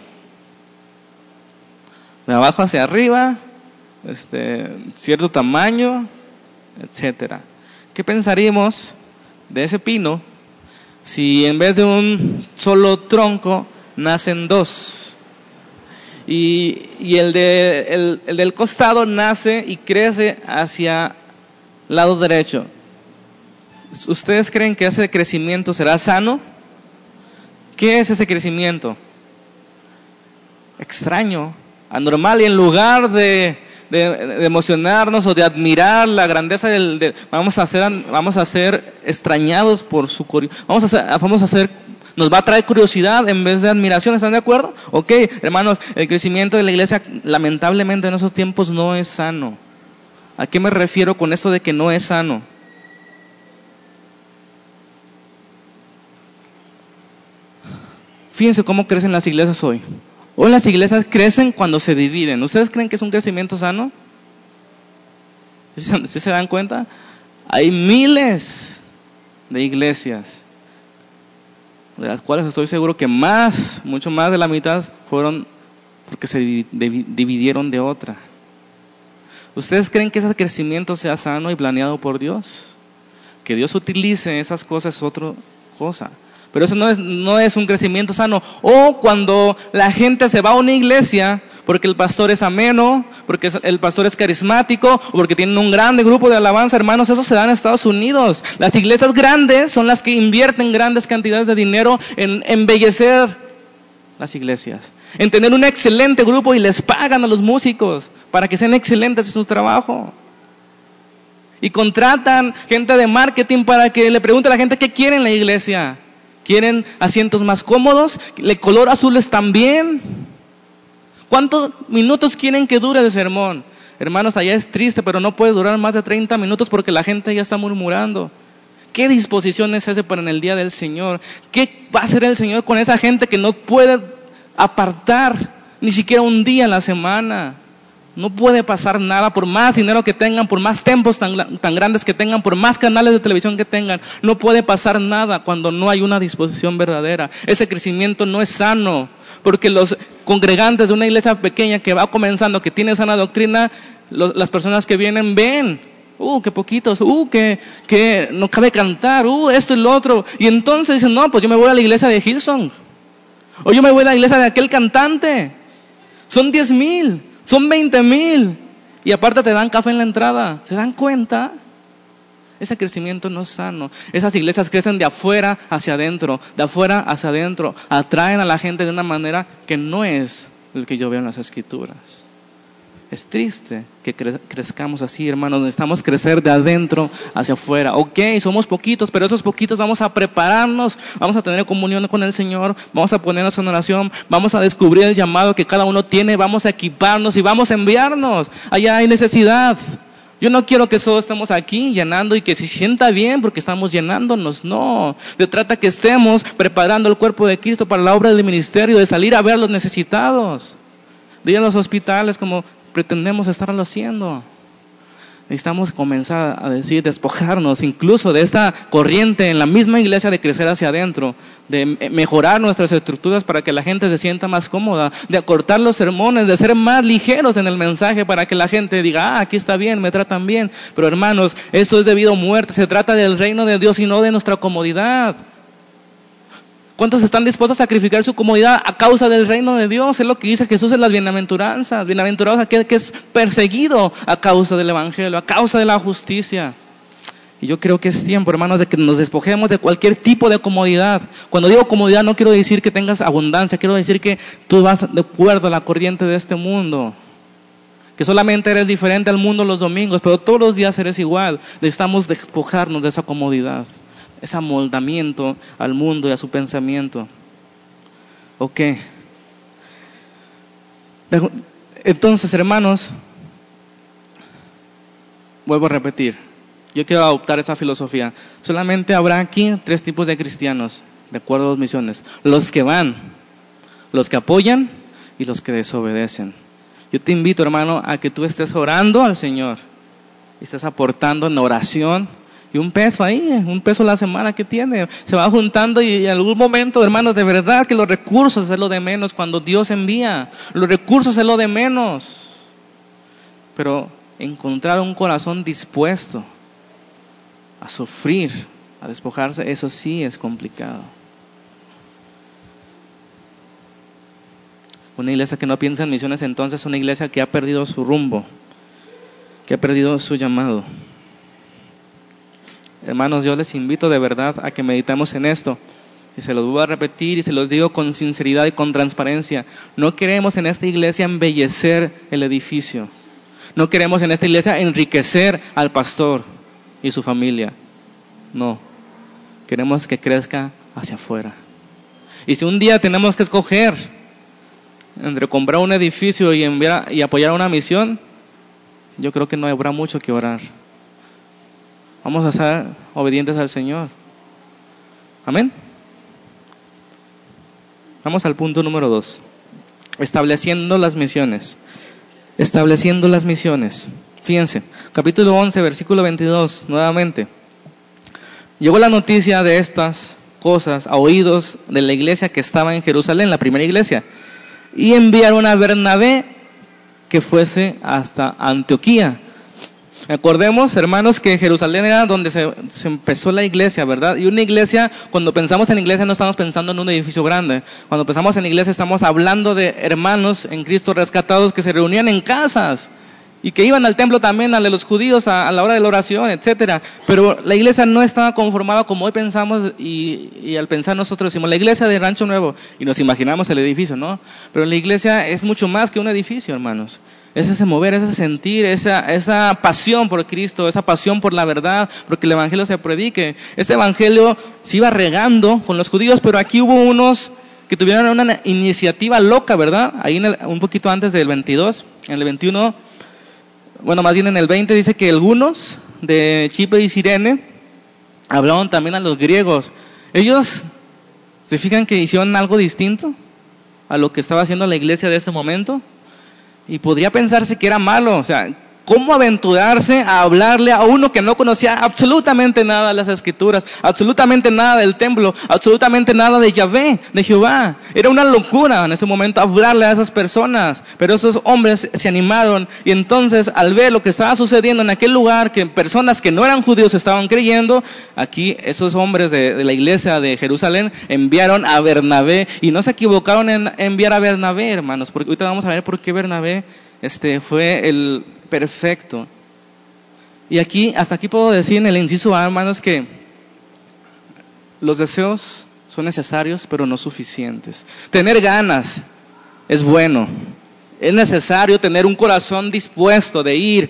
[2.26, 3.38] De abajo hacia arriba,
[4.08, 6.08] este, cierto tamaño,
[6.82, 7.42] etcétera.
[7.94, 8.96] ¿Qué pensaríamos
[9.50, 10.22] de ese pino
[11.08, 13.66] Si en vez de un solo tronco
[13.96, 15.16] nacen dos,
[16.28, 21.16] y, el, de, el del costado nace y crece hacia
[21.88, 22.66] el lado derecho,
[24.10, 26.42] ¿ustedes creen que ese crecimiento será sano?
[27.78, 28.98] ¿Qué es ese crecimiento?
[30.78, 31.56] Extraño,
[31.90, 33.58] anormal, y en lugar de
[33.90, 39.84] de, emocionarnos o de admirar la grandeza del, vamos a ser vamos a ser extrañados
[39.84, 40.26] por su
[40.68, 41.70] vamos a ser, vamos a ser
[42.18, 44.74] nos va a traer curiosidad en vez de admiración, ¿están de acuerdo?
[44.90, 45.12] Ok,
[45.44, 49.56] hermanos, el crecimiento de la iglesia lamentablemente en esos tiempos no es sano.
[50.36, 52.42] ¿A qué me refiero con esto de que no es sano?
[58.32, 59.82] Fíjense cómo crecen las iglesias hoy.
[60.40, 62.44] Hoy las iglesias crecen cuando se dividen.
[62.44, 63.92] ¿Ustedes creen que es un crecimiento sano?
[65.76, 66.86] ¿Sí se dan cuenta?
[67.48, 68.80] Hay miles
[69.50, 70.46] de iglesias,
[71.98, 75.48] de las cuales estoy seguro que más, mucho más de la mitad fueron
[76.08, 78.16] porque se dividieron de otra.
[79.56, 82.78] ¿Ustedes creen que ese crecimiento sea sano y planeado por Dios?
[83.44, 85.34] Que Dios utilice esas cosas es otra
[85.80, 86.12] cosa.
[86.54, 88.42] Pero eso no es, un crecimiento sano.
[88.62, 93.52] O cuando la gente se va a una iglesia porque el pastor es ameno, porque
[93.64, 97.44] el pastor es carismático, porque tienen un grande grupo de alabanza, hermanos, eso se da
[97.44, 98.44] en Estados Unidos.
[98.58, 103.36] Las iglesias grandes son las que invierten grandes cantidades de dinero en embellecer
[104.18, 108.58] las iglesias, en tener un excelente grupo y les pagan a los músicos para que
[108.58, 110.14] sean excelentes en su trabajo.
[111.60, 115.24] Y contratan gente de marketing para que le pregunte a la gente qué quiere en
[115.24, 115.98] la iglesia.
[116.48, 118.22] ¿Quieren asientos más cómodos?
[118.38, 120.02] ¿Le color azules también?
[121.28, 123.66] ¿Cuántos minutos quieren que dure el sermón?
[124.00, 127.36] Hermanos, allá es triste, pero no puede durar más de 30 minutos porque la gente
[127.36, 128.32] ya está murmurando.
[128.94, 131.20] ¿Qué disposición es ese para en el día del Señor?
[131.52, 134.00] ¿Qué va a hacer el Señor con esa gente que no puede
[134.56, 137.56] apartar ni siquiera un día en la semana?
[138.18, 141.36] No puede pasar nada por más dinero que tengan, por más tempos tan,
[141.76, 144.02] grandes que tengan, por más canales de televisión que tengan.
[144.24, 147.30] No puede pasar nada cuando no hay una disposición verdadera.
[147.46, 149.08] Ese crecimiento no es sano.
[149.44, 153.70] Porque los congregantes de una iglesia pequeña que va comenzando, que tiene sana doctrina,
[154.10, 155.80] las personas que vienen ven
[156.18, 160.26] uh, qué poquitos, uh, que, que no cabe cantar, uh, esto y lo otro.
[160.40, 162.72] Y entonces dicen, no, pues yo me voy a la iglesia de Hilson.
[163.64, 165.52] O yo me voy a la iglesia de aquel cantante.
[166.28, 168.58] Son diez mil son 20 mil.
[169.06, 170.60] Y aparte te dan café en la entrada.
[170.66, 171.54] ¿Se dan cuenta?
[172.60, 173.90] Ese crecimiento no es sano.
[174.12, 177.74] Esas iglesias crecen de afuera hacia adentro, de afuera hacia adentro.
[177.88, 181.26] Atraen a la gente de una manera que no es el que yo veo en
[181.26, 182.27] las escrituras.
[183.10, 185.62] Es triste que crezcamos así, hermanos.
[185.62, 187.96] Necesitamos crecer de adentro hacia afuera.
[187.96, 192.34] Ok, somos poquitos, pero esos poquitos vamos a prepararnos, vamos a tener comunión con el
[192.34, 196.36] Señor, vamos a ponernos en oración, vamos a descubrir el llamado que cada uno tiene,
[196.36, 198.52] vamos a equiparnos y vamos a enviarnos.
[198.72, 199.78] Allá hay necesidad.
[200.42, 203.90] Yo no quiero que solo estemos aquí llenando y que se sienta bien porque estamos
[203.90, 204.66] llenándonos.
[204.66, 205.16] No.
[205.38, 209.06] Se trata que estemos preparando el cuerpo de Cristo para la obra del ministerio, de
[209.06, 210.76] salir a ver a los necesitados
[211.48, 212.66] de ir a los hospitales como
[212.98, 214.42] pretendemos estarlo haciendo.
[215.50, 220.68] Necesitamos comenzar a decir, despojarnos incluso de esta corriente en la misma iglesia de crecer
[220.68, 221.36] hacia adentro,
[221.68, 225.96] de mejorar nuestras estructuras para que la gente se sienta más cómoda, de acortar los
[225.96, 229.58] sermones, de ser más ligeros en el mensaje para que la gente diga, ah, aquí
[229.58, 230.72] está bien, me tratan bien.
[230.96, 234.24] Pero hermanos, eso es debido a muerte, se trata del reino de Dios y no
[234.24, 235.36] de nuestra comodidad.
[236.98, 240.20] ¿Cuántos están dispuestos a sacrificar su comodidad a causa del reino de Dios?
[240.20, 242.08] Es lo que dice Jesús en las bienaventuranzas.
[242.08, 246.74] Bienaventurados aquel que es perseguido a causa del Evangelio, a causa de la justicia.
[247.62, 250.58] Y yo creo que es tiempo, hermanos, de que nos despojemos de cualquier tipo de
[250.58, 251.22] comodidad.
[251.52, 255.22] Cuando digo comodidad no quiero decir que tengas abundancia, quiero decir que tú vas de
[255.22, 257.14] acuerdo a la corriente de este mundo.
[258.18, 261.60] Que solamente eres diferente al mundo los domingos, pero todos los días eres igual.
[261.80, 263.86] Necesitamos despojarnos de esa comodidad
[264.42, 267.28] ese amoldamiento al mundo y a su pensamiento.
[268.60, 268.82] Ok.
[272.04, 273.10] Entonces, hermanos,
[275.66, 276.38] vuelvo a repetir,
[276.96, 278.34] yo quiero adoptar esa filosofía.
[278.62, 282.24] Solamente habrá aquí tres tipos de cristianos, de acuerdo a las misiones.
[282.44, 283.16] Los que van,
[284.12, 284.90] los que apoyan
[285.38, 286.54] y los que desobedecen.
[287.12, 289.78] Yo te invito, hermano, a que tú estés orando al Señor,
[290.60, 292.28] y estés aportando en oración
[292.74, 296.32] y un peso ahí, un peso la semana que tiene, se va juntando y en
[296.32, 300.52] algún momento, hermanos, de verdad que los recursos es lo de menos cuando Dios envía,
[300.74, 302.66] los recursos es lo de menos.
[303.76, 306.44] Pero encontrar un corazón dispuesto
[307.80, 308.52] a sufrir
[309.02, 311.02] a despojarse, eso sí es complicado.
[315.18, 318.04] Una iglesia que no piensa en misiones entonces es una iglesia que ha perdido su
[318.04, 318.46] rumbo,
[319.66, 320.84] que ha perdido su llamado.
[323.08, 325.78] Hermanos, yo les invito de verdad a que meditemos en esto.
[326.36, 329.66] Y se los voy a repetir y se los digo con sinceridad y con transparencia.
[329.96, 333.08] No queremos en esta iglesia embellecer el edificio.
[333.76, 336.44] No queremos en esta iglesia enriquecer al pastor
[337.02, 337.72] y su familia.
[338.54, 338.78] No.
[339.68, 341.54] Queremos que crezca hacia afuera.
[342.46, 343.94] Y si un día tenemos que escoger
[345.24, 348.20] entre comprar un edificio y, enviar, y apoyar una misión,
[349.18, 350.60] yo creo que no habrá mucho que orar.
[352.28, 354.10] Vamos a ser obedientes al Señor.
[355.46, 355.72] Amén.
[358.22, 359.40] Vamos al punto número dos.
[360.20, 361.78] Estableciendo las misiones.
[362.58, 364.08] Estableciendo las misiones.
[364.44, 367.48] Fíjense, capítulo 11, versículo 22, nuevamente.
[368.78, 373.50] Llegó la noticia de estas cosas a oídos de la iglesia que estaba en Jerusalén,
[373.50, 374.26] la primera iglesia
[374.94, 376.44] y enviaron a Bernabé
[377.30, 379.40] que fuese hasta Antioquía.
[380.28, 382.74] Acordemos, hermanos, que Jerusalén era donde se,
[383.06, 384.36] empezó la iglesia, ¿verdad?
[384.36, 387.84] Y una iglesia, cuando pensamos en iglesia, no estamos pensando en un edificio grande.
[388.10, 392.42] Cuando pensamos en iglesia, estamos hablando de hermanos en Cristo rescatados que se reunían en
[392.42, 393.10] casas
[393.64, 396.08] y que iban al templo también, al de los judíos, a, la hora de la
[396.08, 397.02] oración, etcétera.
[397.26, 401.76] Pero la iglesia no estaba conformada como hoy pensamos y, al pensar nosotros decimos la
[401.76, 404.40] iglesia de Rancho Nuevo y nos imaginamos el edificio, ¿no?
[404.74, 407.20] Pero la iglesia es mucho más que un edificio, hermanos.
[407.58, 412.10] Es ese mover, ese sentir, esa, esa pasión por Cristo, esa pasión por la verdad,
[412.28, 413.56] porque el evangelio se predique.
[413.76, 417.52] Este evangelio se iba regando con los judíos, pero aquí hubo unos
[417.90, 420.14] que tuvieron una iniciativa loca, ¿verdad?
[420.22, 422.94] Ahí un poquito antes del 22, en el 21
[424.02, 427.64] bueno, más bien en el 20 dice que algunos de Chipre y Sirene
[428.48, 429.92] hablaron también a los griegos.
[430.34, 430.84] Ellos
[431.66, 433.34] se fijan que hicieron algo distinto
[434.08, 436.02] a lo que estaba haciendo la iglesia de ese momento
[436.88, 438.70] y podría pensarse que era malo, o sea,
[439.08, 444.70] ¿Cómo aventurarse a hablarle a uno que no conocía absolutamente nada de las escrituras, absolutamente
[444.70, 447.96] nada del templo, absolutamente nada de Yahvé, de Jehová?
[448.14, 452.90] Era una locura en ese momento hablarle a esas personas, pero esos hombres se animaron
[453.06, 456.66] y entonces al ver lo que estaba sucediendo en aquel lugar, que personas que no
[456.66, 458.04] eran judíos estaban creyendo,
[458.36, 463.70] aquí esos hombres de, la iglesia de Jerusalén enviaron a Bernabé y no se equivocaron
[463.70, 466.84] en enviar a Bernabé, hermanos, porque ahorita vamos a ver por qué Bernabé
[467.22, 469.48] este, fue el perfecto.
[470.70, 473.26] Y aquí, hasta aquí puedo decir en el inciso A, hermanos, que
[475.00, 478.06] los deseos son necesarios, pero no suficientes.
[478.30, 479.22] Tener ganas
[479.88, 480.48] es bueno.
[481.20, 484.10] Es necesario tener un corazón dispuesto de ir,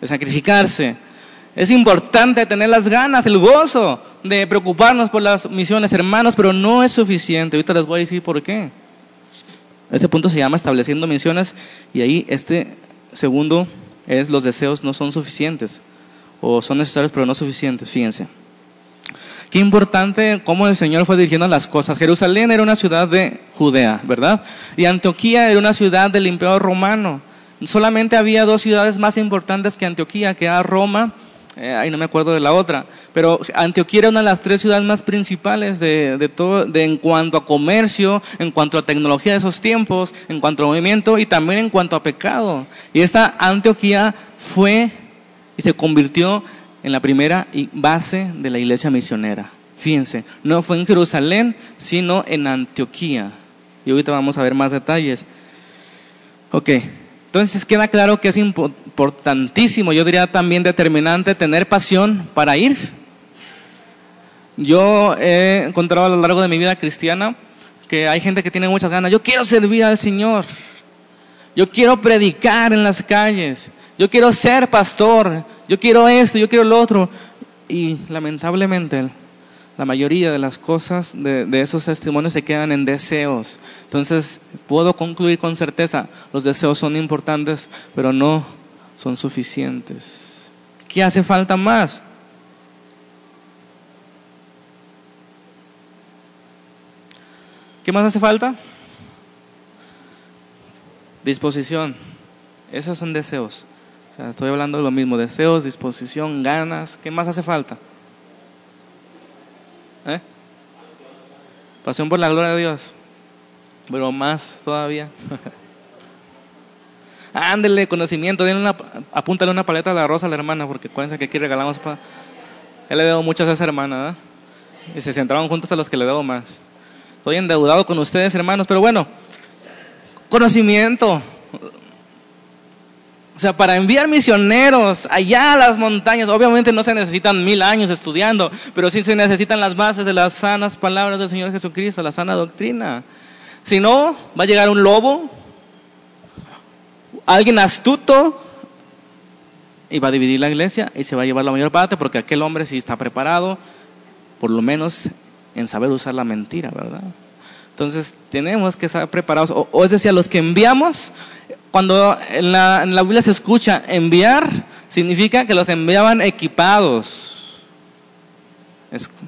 [0.00, 0.96] de sacrificarse.
[1.54, 6.82] Es importante tener las ganas, el gozo de preocuparnos por las misiones, hermanos, pero no
[6.82, 7.56] es suficiente.
[7.56, 8.70] Ahorita les voy a decir por qué.
[9.92, 11.54] Este punto se llama estableciendo misiones
[11.92, 12.66] y ahí este
[13.12, 13.68] segundo
[14.06, 15.80] es los deseos no son suficientes
[16.40, 18.26] o son necesarios pero no suficientes, fíjense.
[19.50, 21.98] Qué importante cómo el Señor fue dirigiendo las cosas.
[21.98, 24.42] Jerusalén era una ciudad de Judea, ¿verdad?
[24.78, 27.20] Y Antioquía era una ciudad del Imperio Romano.
[27.62, 31.12] Solamente había dos ciudades más importantes que Antioquía, que era Roma
[31.56, 34.62] eh, ahí no me acuerdo de la otra, pero Antioquía era una de las tres
[34.62, 39.38] ciudades más principales de, todo, de, en cuanto a comercio, en cuanto a tecnología de
[39.38, 42.66] esos tiempos, en cuanto a movimiento y también en cuanto a pecado.
[42.94, 44.90] Y esta Antioquía fue
[45.56, 46.42] y se convirtió
[46.82, 49.50] en la primera base de la iglesia misionera.
[49.76, 53.30] Fíjense, no fue en Jerusalén, sino en Antioquía.
[53.84, 55.26] Y ahorita vamos a ver más detalles.
[56.50, 56.70] Ok,
[57.32, 62.76] entonces queda claro que es importantísimo, yo diría también determinante, tener pasión para ir.
[64.58, 67.34] Yo he encontrado a lo largo de mi vida cristiana
[67.88, 69.10] que hay gente que tiene muchas ganas.
[69.10, 70.44] Yo quiero servir al Señor.
[71.56, 73.70] Yo quiero predicar en las calles.
[73.96, 75.42] Yo quiero ser pastor.
[75.68, 77.08] Yo quiero esto, yo quiero lo otro.
[77.66, 79.08] Y lamentablemente
[79.78, 83.58] la mayoría de las cosas de, esos testimonios se quedan en deseos.
[83.84, 88.44] Entonces, puedo concluir con certeza, los deseos son importantes, pero no
[88.96, 90.50] son suficientes.
[90.88, 92.02] ¿Qué hace falta más?
[97.84, 98.54] ¿Qué más hace falta?
[101.24, 101.96] Disposición.
[102.70, 103.64] Esos son deseos.
[104.18, 106.98] estoy hablando de lo mismo, deseos, disposición, ganas.
[107.02, 107.78] ¿Qué más hace falta?
[111.84, 112.92] Pasión por la gloria de Dios.
[113.90, 115.08] Pero más todavía.
[117.34, 118.44] Ándele, conocimiento.
[118.44, 118.76] Denle una,
[119.12, 121.98] apúntale una paleta de arroz a la hermana, porque acuérdense que aquí regalamos para.
[122.88, 124.98] Ya le debo muchas a esa hermana, ¿eh?
[124.98, 126.60] Y se sentaron juntos a los que le debo más.
[127.18, 129.06] Estoy endeudado con ustedes, hermanos, pero bueno,
[130.28, 131.22] conocimiento.
[133.34, 137.88] O sea, para enviar misioneros allá a las montañas, obviamente no se necesitan mil años
[137.88, 142.12] estudiando, pero sí se necesitan las bases de las sanas palabras del Señor Jesucristo, la
[142.12, 143.02] sana doctrina.
[143.62, 145.30] Si no, va a llegar un lobo,
[147.24, 148.38] alguien astuto,
[149.92, 152.18] y va a dividir la iglesia y se va a llevar la mayor parte porque
[152.18, 153.58] aquel hombre sí está preparado,
[154.40, 155.10] por lo menos
[155.54, 157.02] en saber usar la mentira, ¿verdad?
[157.72, 161.10] Entonces tenemos que estar preparados, o, es decir, a los que enviamos,
[161.70, 164.48] cuando en la, Biblia se escucha enviar,
[164.88, 167.64] significa que los enviaban equipados.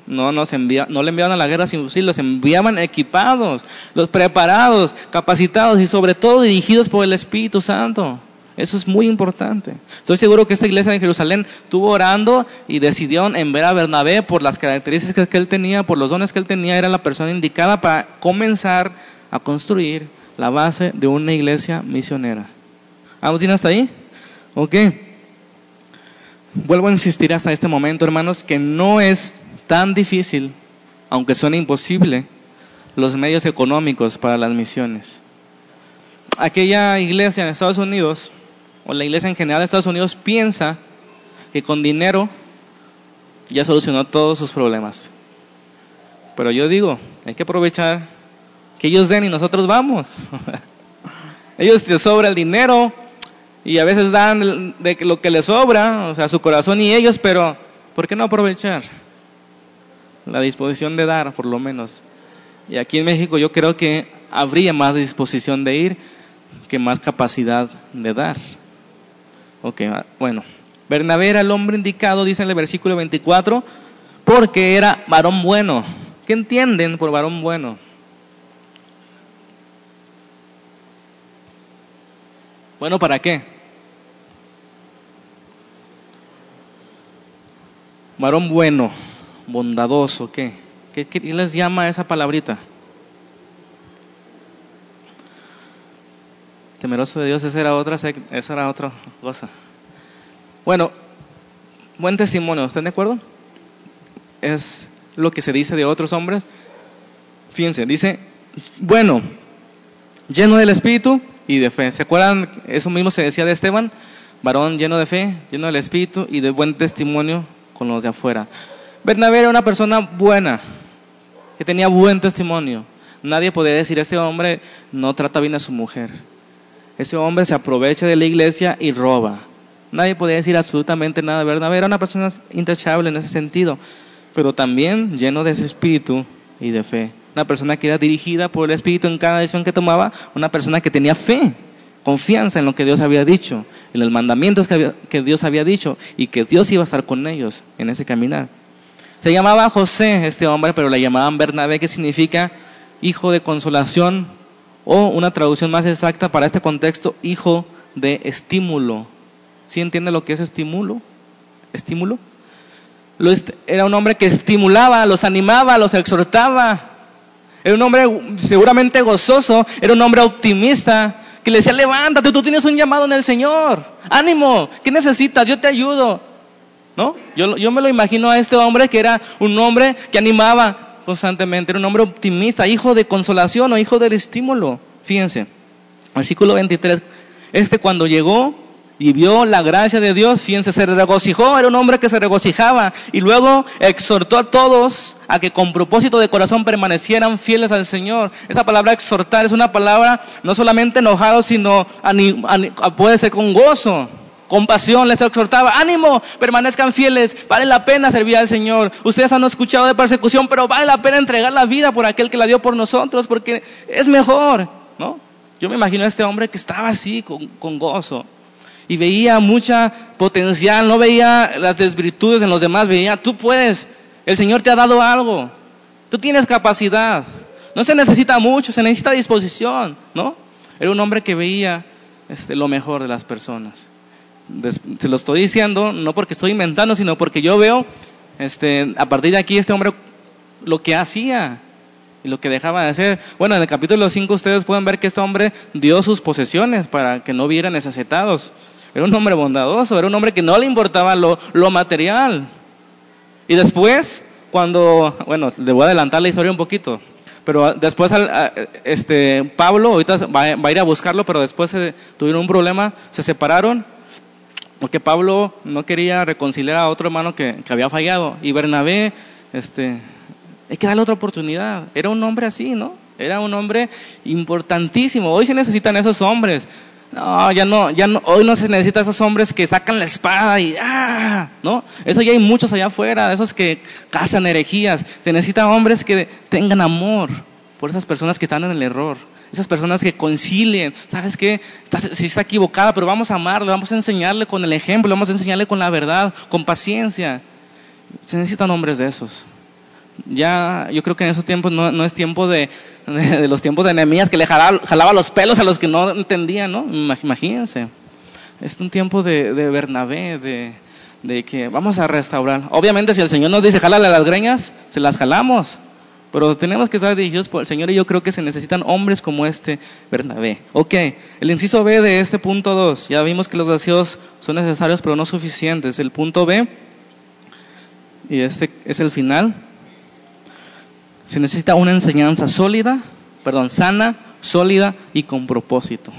[0.07, 4.11] no, nos envía, no le enviaban a la guerra sin fusil, los enviaban equipados, los
[4.11, 8.19] preparados, capacitados y sobre todo dirigidos por el Espíritu Santo.
[8.57, 9.75] Eso es muy importante.
[9.99, 14.43] Estoy seguro que esta iglesia de Jerusalén estuvo orando y decidieron enviar a Bernabé por
[14.43, 17.81] las características que él tenía, por los dones que él tenía, era la persona indicada
[17.81, 18.93] para comenzar
[19.33, 22.47] a construir la base de una iglesia misionera.
[23.21, 23.89] ¿Vamos bien hasta ahí?
[24.55, 24.75] Ok.
[26.55, 29.35] Vuelvo a insistir hasta este momento, hermanos, que no es
[29.67, 30.53] tan difícil,
[31.11, 32.27] aunque suene imposible,
[32.95, 35.21] los medios económicos para las misiones.
[36.39, 38.31] Aquella iglesia en Estados Unidos
[38.87, 40.77] o la iglesia en general de Estados Unidos piensa
[41.53, 42.29] que con dinero
[43.49, 45.11] ya solucionó todos sus problemas.
[46.37, 48.09] Pero yo digo, hay que aprovechar
[48.79, 50.17] que ellos den y nosotros vamos.
[51.59, 52.93] ellos se sobra el dinero
[53.65, 57.19] y a veces dan de lo que les sobra, o sea, su corazón y ellos,
[57.19, 57.57] pero
[57.95, 58.83] ¿por qué no aprovechar
[60.27, 62.03] la disposición de dar, por lo menos?
[62.69, 65.97] Y aquí en México yo creo que habría más disposición de ir
[66.69, 68.37] que más capacidad de dar.
[69.65, 70.45] Ok, ah, bueno.
[70.91, 73.65] Bernabé era el hombre indicado, dice en el versículo 24,
[74.23, 75.83] porque era varón bueno.
[76.27, 77.79] ¿Qué entienden por varón bueno?
[82.79, 83.43] Bueno, ¿para qué?
[88.19, 88.91] Varón bueno,
[89.47, 90.53] bondadoso, ¿qué?
[90.93, 92.59] ¿Qué, qué les llama esa palabrita?
[96.85, 98.93] Temeroso de Dios, esa era otra, esa era otra
[99.23, 99.49] cosa.
[100.67, 100.93] Bueno,
[101.97, 103.19] buen testimonio, ¿están de acuerdo?
[104.43, 106.47] Es lo que se dice de otros hombres.
[107.49, 108.19] Fíjense, dice,
[108.81, 109.23] bueno,
[110.29, 111.91] lleno del Espíritu y de fe.
[111.91, 112.51] ¿Se acuerdan?
[112.69, 113.91] Eso mismo se decía de Esteban,
[114.43, 118.47] varón lleno de fe, lleno del Espíritu y de buen testimonio con los de afuera.
[119.05, 120.61] Bernabé era una persona buena,
[121.57, 122.85] que tenía buen testimonio.
[123.23, 124.61] Nadie podía decir, ese hombre
[124.93, 126.11] no trata bien a su mujer
[126.99, 129.39] ese hombre se aprovecha de la iglesia y roba.
[129.93, 131.75] Nadie podía decir absolutamente nada de verdad.
[131.77, 133.79] Era una persona intachable en ese sentido,
[134.35, 136.25] pero también lleno de ese espíritu
[136.61, 137.11] y de fe.
[137.35, 140.81] Una persona que era dirigida por el espíritu en cada decisión que tomaba, una persona
[140.81, 141.53] que tenía fe,
[142.05, 145.99] confianza en lo que Dios había dicho, en los mandamientos que, que Dios había dicho
[146.17, 148.49] y que Dios iba a estar con ellos en ese caminar.
[149.21, 152.53] Se llamaba José este hombre, pero le llamaban Bernabé, que significa
[153.01, 154.27] hijo de consolación
[154.85, 159.07] o una traducción más exacta para este contexto, hijo de estímulo.
[159.67, 161.01] ¿Sí entiende lo que es estímulo?
[161.73, 162.19] ¿Estímulo?
[163.67, 166.81] Era un hombre que estimulaba, los animaba, los exhortaba.
[167.63, 172.65] Era un hombre seguramente gozoso, era un hombre optimista, que le decía, levántate, tú tienes
[172.65, 173.85] un llamado en el Señor.
[174.11, 175.47] Ánimo, ¿qué necesitas?
[175.47, 176.21] Yo te ayudo.
[176.97, 177.17] ¿No?
[177.37, 181.73] Yo, yo me lo imagino a este hombre que era un hombre que animaba, constantemente,
[181.73, 184.81] era un hombre optimista, hijo de consolación o hijo del estímulo.
[185.05, 185.47] Fíjense,
[186.15, 187.03] versículo 23,
[187.53, 188.55] este cuando llegó
[188.99, 192.93] y vio la gracia de Dios, fíjense, se regocijó, era un hombre que se regocijaba
[193.13, 198.31] y luego exhortó a todos a que con propósito de corazón permanecieran fieles al Señor.
[198.49, 201.87] Esa palabra exhortar es una palabra no solamente enojado, sino
[202.97, 204.09] puede ser con gozo
[204.49, 208.93] compasión, les exhortaba, ánimo, permanezcan fieles, vale la pena servir al Señor.
[209.03, 212.37] Ustedes han escuchado de persecución, pero vale la pena entregar la vida por aquel que
[212.37, 214.69] la dio por nosotros, porque es mejor,
[214.99, 215.19] ¿no?
[215.61, 218.27] Yo me imagino a este hombre que estaba así, con, gozo,
[218.87, 223.87] y veía mucha potencial, no veía las desvirtudes en los demás, veía, tú puedes,
[224.27, 225.51] el Señor te ha dado algo,
[226.11, 227.25] tú tienes capacidad,
[227.75, 230.37] no se necesita mucho, se necesita disposición, ¿no?
[230.79, 231.85] Era un hombre que veía
[232.29, 233.89] este, lo mejor de las personas
[234.99, 237.87] se lo estoy diciendo no porque estoy inventando, sino porque yo veo
[238.39, 239.93] este, a partir de aquí este hombre
[240.65, 241.61] lo que hacía
[242.23, 243.21] y lo que dejaba de hacer.
[243.39, 247.23] Bueno, en el capítulo 5 ustedes pueden ver que este hombre dio sus posesiones para
[247.23, 248.53] que no hubieran necesitados.
[248.95, 252.47] Era un hombre bondadoso, era un hombre que no le importaba lo, lo material.
[253.47, 257.01] Y después, cuando, bueno, le voy a adelantar la historia un poquito,
[257.45, 258.11] pero después
[258.85, 261.75] este, Pablo ahorita va, a ir a buscarlo, pero después
[262.17, 263.85] tuvieron un problema, se separaron,
[264.85, 268.37] porque Pablo no quería reconciliar a otro hermano que, había fallado.
[268.43, 269.15] Y Bernabé,
[269.55, 269.97] este,
[270.69, 271.85] hay que darle otra oportunidad.
[271.95, 272.93] Era un hombre así, ¿no?
[273.19, 273.89] Era un hombre
[274.27, 275.33] importantísimo.
[275.33, 276.69] Hoy se necesitan esos hombres.
[277.13, 280.61] No, ya no, ya no, hoy no se necesita esos hombres que sacan la espada
[280.61, 281.49] y ¡ah!
[281.63, 281.83] ¿no?
[282.05, 283.81] Eso ya hay muchos allá afuera, esos que
[284.11, 285.03] cazan herejías.
[285.23, 287.31] Se necesitan hombres que tengan amor
[287.81, 289.17] por esas personas que están en el error.
[289.55, 291.61] Esas personas que concilien, ¿sabes qué?
[292.13, 295.33] Si está equivocada, pero vamos a amarle, vamos a enseñarle con el ejemplo, vamos a
[295.33, 297.41] enseñarle con la verdad, con paciencia.
[298.27, 299.45] Se necesitan hombres de esos.
[300.27, 302.69] Ya, yo creo que en esos tiempos no, no es tiempo de,
[303.07, 306.73] de, los tiempos de enemías que le jalaba, los pelos a los que no entendían,
[306.73, 306.85] ¿no?
[307.23, 307.87] Imagínense.
[308.61, 310.73] Es un tiempo de, de Bernabé, de,
[311.23, 312.65] de que vamos a restaurar.
[312.71, 315.79] Obviamente, si el Señor nos dice, jálale las greñas, se las jalamos.
[316.35, 319.23] Pero tenemos que estar dirigidos por el Señor y yo creo que se necesitan hombres
[319.23, 319.79] como este
[320.11, 320.59] Bernabé.
[320.73, 320.93] Ok,
[321.39, 323.09] el inciso B de este punto 2.
[323.09, 326.01] Ya vimos que los deseos son necesarios pero no suficientes.
[326.01, 326.67] El punto B,
[328.29, 329.55] y este es el final,
[331.25, 332.99] se necesita una enseñanza sólida,
[333.45, 336.13] perdón, sana, sólida y con propósito.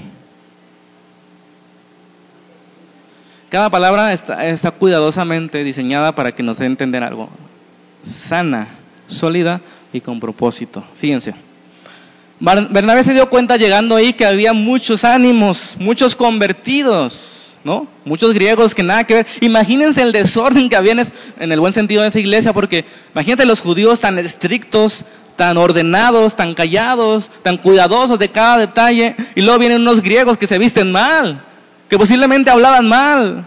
[3.50, 7.28] Cada palabra está, cuidadosamente diseñada para que nos dé entender algo.
[8.02, 8.68] Sana,
[9.08, 9.60] sólida
[9.92, 10.84] y con propósito.
[10.96, 11.34] Fíjense.
[12.38, 17.88] Bernabé se dio cuenta llegando ahí que había muchos ánimos, muchos convertidos, ¿no?
[18.04, 19.26] Muchos griegos que nada que ver.
[19.40, 22.84] Imagínense el desorden que había en el buen sentido de esa iglesia, porque
[23.14, 25.06] imagínate los judíos tan estrictos,
[25.36, 30.46] tan ordenados, tan callados, tan cuidadosos de cada detalle, y luego vienen unos griegos que
[30.46, 31.42] se visten mal,
[31.88, 33.46] que posiblemente hablaban mal,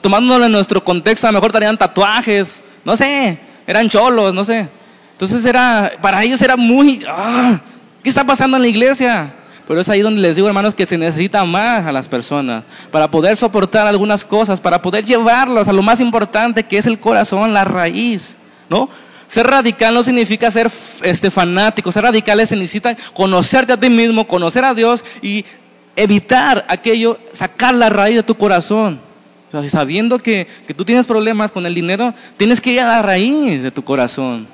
[0.00, 4.68] tomándolo en nuestro contexto, a lo mejor traían tatuajes, no sé, eran cholos, no sé.
[5.16, 7.58] Entonces era, para ellos era muy, ah,
[8.02, 9.32] ¿qué está pasando en la iglesia?
[9.66, 13.10] Pero es ahí donde les digo, hermanos, que se necesita más a las personas para
[13.10, 17.54] poder soportar algunas cosas, para poder llevarlos a lo más importante que es el corazón,
[17.54, 18.36] la raíz,
[18.68, 18.90] ¿no?
[19.26, 24.66] Ser radical no significa ser este, fanático, ser radical significa conocerte a ti mismo, conocer
[24.66, 25.46] a Dios y
[25.96, 29.00] evitar aquello, sacar la raíz de tu corazón.
[29.48, 32.86] O sea, sabiendo que, que tú tienes problemas con el dinero, tienes que ir a
[32.86, 34.46] la raíz de tu corazón.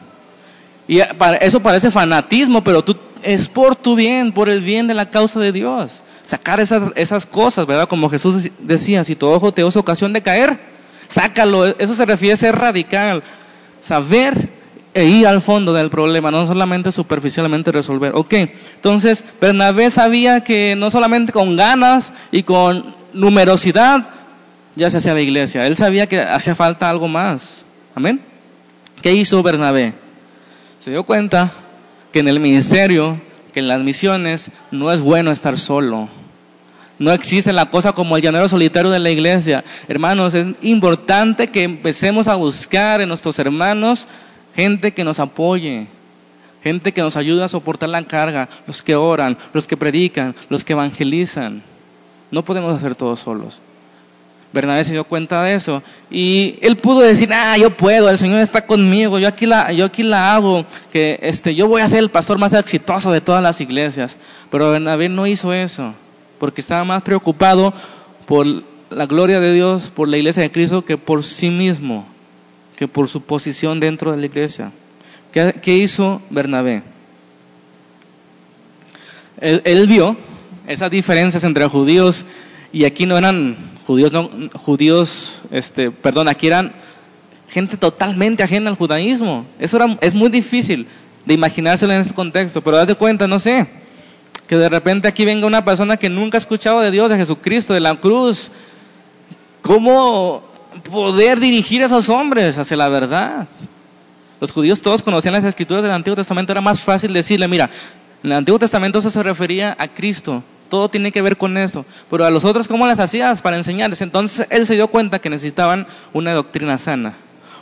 [0.89, 1.01] Y
[1.41, 5.41] eso parece fanatismo, pero tú, es por tu bien, por el bien de la causa
[5.41, 6.03] de Dios.
[6.25, 7.89] Sacar esas, esas cosas, ¿verdad?
[7.89, 10.59] Como Jesús decía, si tu ojo te es ocasión de caer,
[11.09, 11.67] sácalo.
[11.67, 13.23] Eso se refiere a ser radical.
[13.81, 14.51] Saber
[14.95, 18.13] e ir al fondo del problema, no solamente superficialmente resolver.
[18.15, 18.35] Ok,
[18.75, 24.09] entonces Bernabé sabía que no solamente con ganas y con numerosidad
[24.75, 27.65] ya se hacía la iglesia, él sabía que hacía falta algo más.
[27.95, 28.21] Amén.
[29.01, 29.95] ¿Qué hizo Bernabé?
[30.83, 31.53] Se dio cuenta
[32.11, 33.17] que en el ministerio,
[33.55, 36.09] que en las misiones, no es bueno estar solo.
[36.99, 39.63] No existe la cosa como el llanero solitario de la iglesia.
[39.87, 44.09] Hermanos, es importante que empecemos a buscar en nuestros hermanos
[44.57, 45.87] gente que nos apoye,
[46.65, 50.65] gente que nos ayude a soportar la carga, los que oran, los que predican, los
[50.65, 51.63] que evangelizan.
[52.33, 53.63] No podemos hacer todos solos.
[54.53, 55.83] Bernabé se dio cuenta de eso.
[56.11, 59.87] Y él pudo decir, ah, yo puedo, el Señor está conmigo, yo aquí la, yo
[59.87, 63.43] aquí la hago, que este, yo voy a ser el pastor más exitoso de todas
[63.43, 64.19] las iglesias.
[64.51, 65.95] Pero Bernabé no hizo eso,
[66.39, 67.73] porque estaba más preocupado
[68.27, 68.47] por
[68.91, 72.07] la gloria de Dios, por la iglesia de Cristo, que por sí mismo,
[72.77, 74.71] que por su posición dentro de la iglesia.
[75.33, 76.83] ¿Qué, hizo Bernabé?
[79.41, 80.15] Él, él vio
[80.67, 82.27] esas diferencias entre judíos
[82.71, 83.57] y aquí no eran
[83.87, 86.73] judíos, no, judíos, este, perdón, aquí eran
[87.49, 89.45] gente totalmente ajena al judaísmo.
[89.59, 90.87] Eso era, es muy difícil
[91.27, 93.67] de imaginárselo en este contexto, pero date cuenta, no sé,
[94.47, 97.75] que de repente aquí venga una persona que nunca ha escuchado de Dios, de Jesucristo,
[97.75, 98.51] de la cruz.
[99.61, 100.43] ¿Cómo
[100.91, 103.49] poder dirigir a esos hombres hacia la verdad?
[104.41, 107.71] Los judíos todos conocían las escrituras del Antiguo Testamento, era más fácil decirle, mira,
[108.23, 110.43] en el Antiguo Testamento eso se refería a Cristo,
[110.73, 111.85] todo tiene que ver con eso.
[112.11, 114.01] Pero a los otros, ¿cómo las hacías para enseñarles?
[114.01, 117.13] Entonces él se dio cuenta que necesitaban una doctrina sana.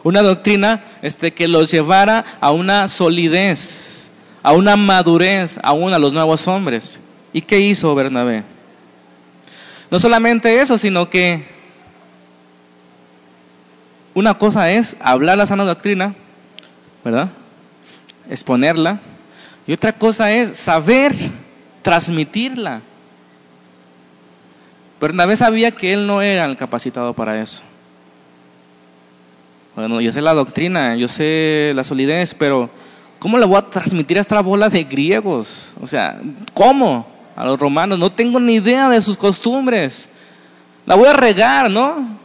[0.04, 4.12] Una doctrina este, que los llevara a una solidez,
[4.44, 7.00] a una madurez, aún a los nuevos hombres.
[7.32, 8.44] ¿Y qué hizo Bernabé?
[9.90, 11.42] No solamente eso, sino que
[14.14, 16.14] una cosa es hablar la sana doctrina,
[17.04, 17.28] ¿verdad?
[18.30, 19.00] Exponerla.
[19.66, 21.12] Y otra cosa es saber
[21.82, 22.82] transmitirla.
[25.00, 27.62] Bernabé sabía que él no era el capacitado para eso.
[29.74, 32.68] Bueno, yo sé la doctrina, yo sé la solidez, pero
[33.18, 35.72] ¿cómo le voy a transmitir a esta bola de griegos?
[35.80, 36.20] O sea,
[36.52, 37.06] ¿cómo?
[37.34, 40.08] A los romanos, no tengo ni idea de sus costumbres.
[40.84, 42.18] La voy a regar, ¿no?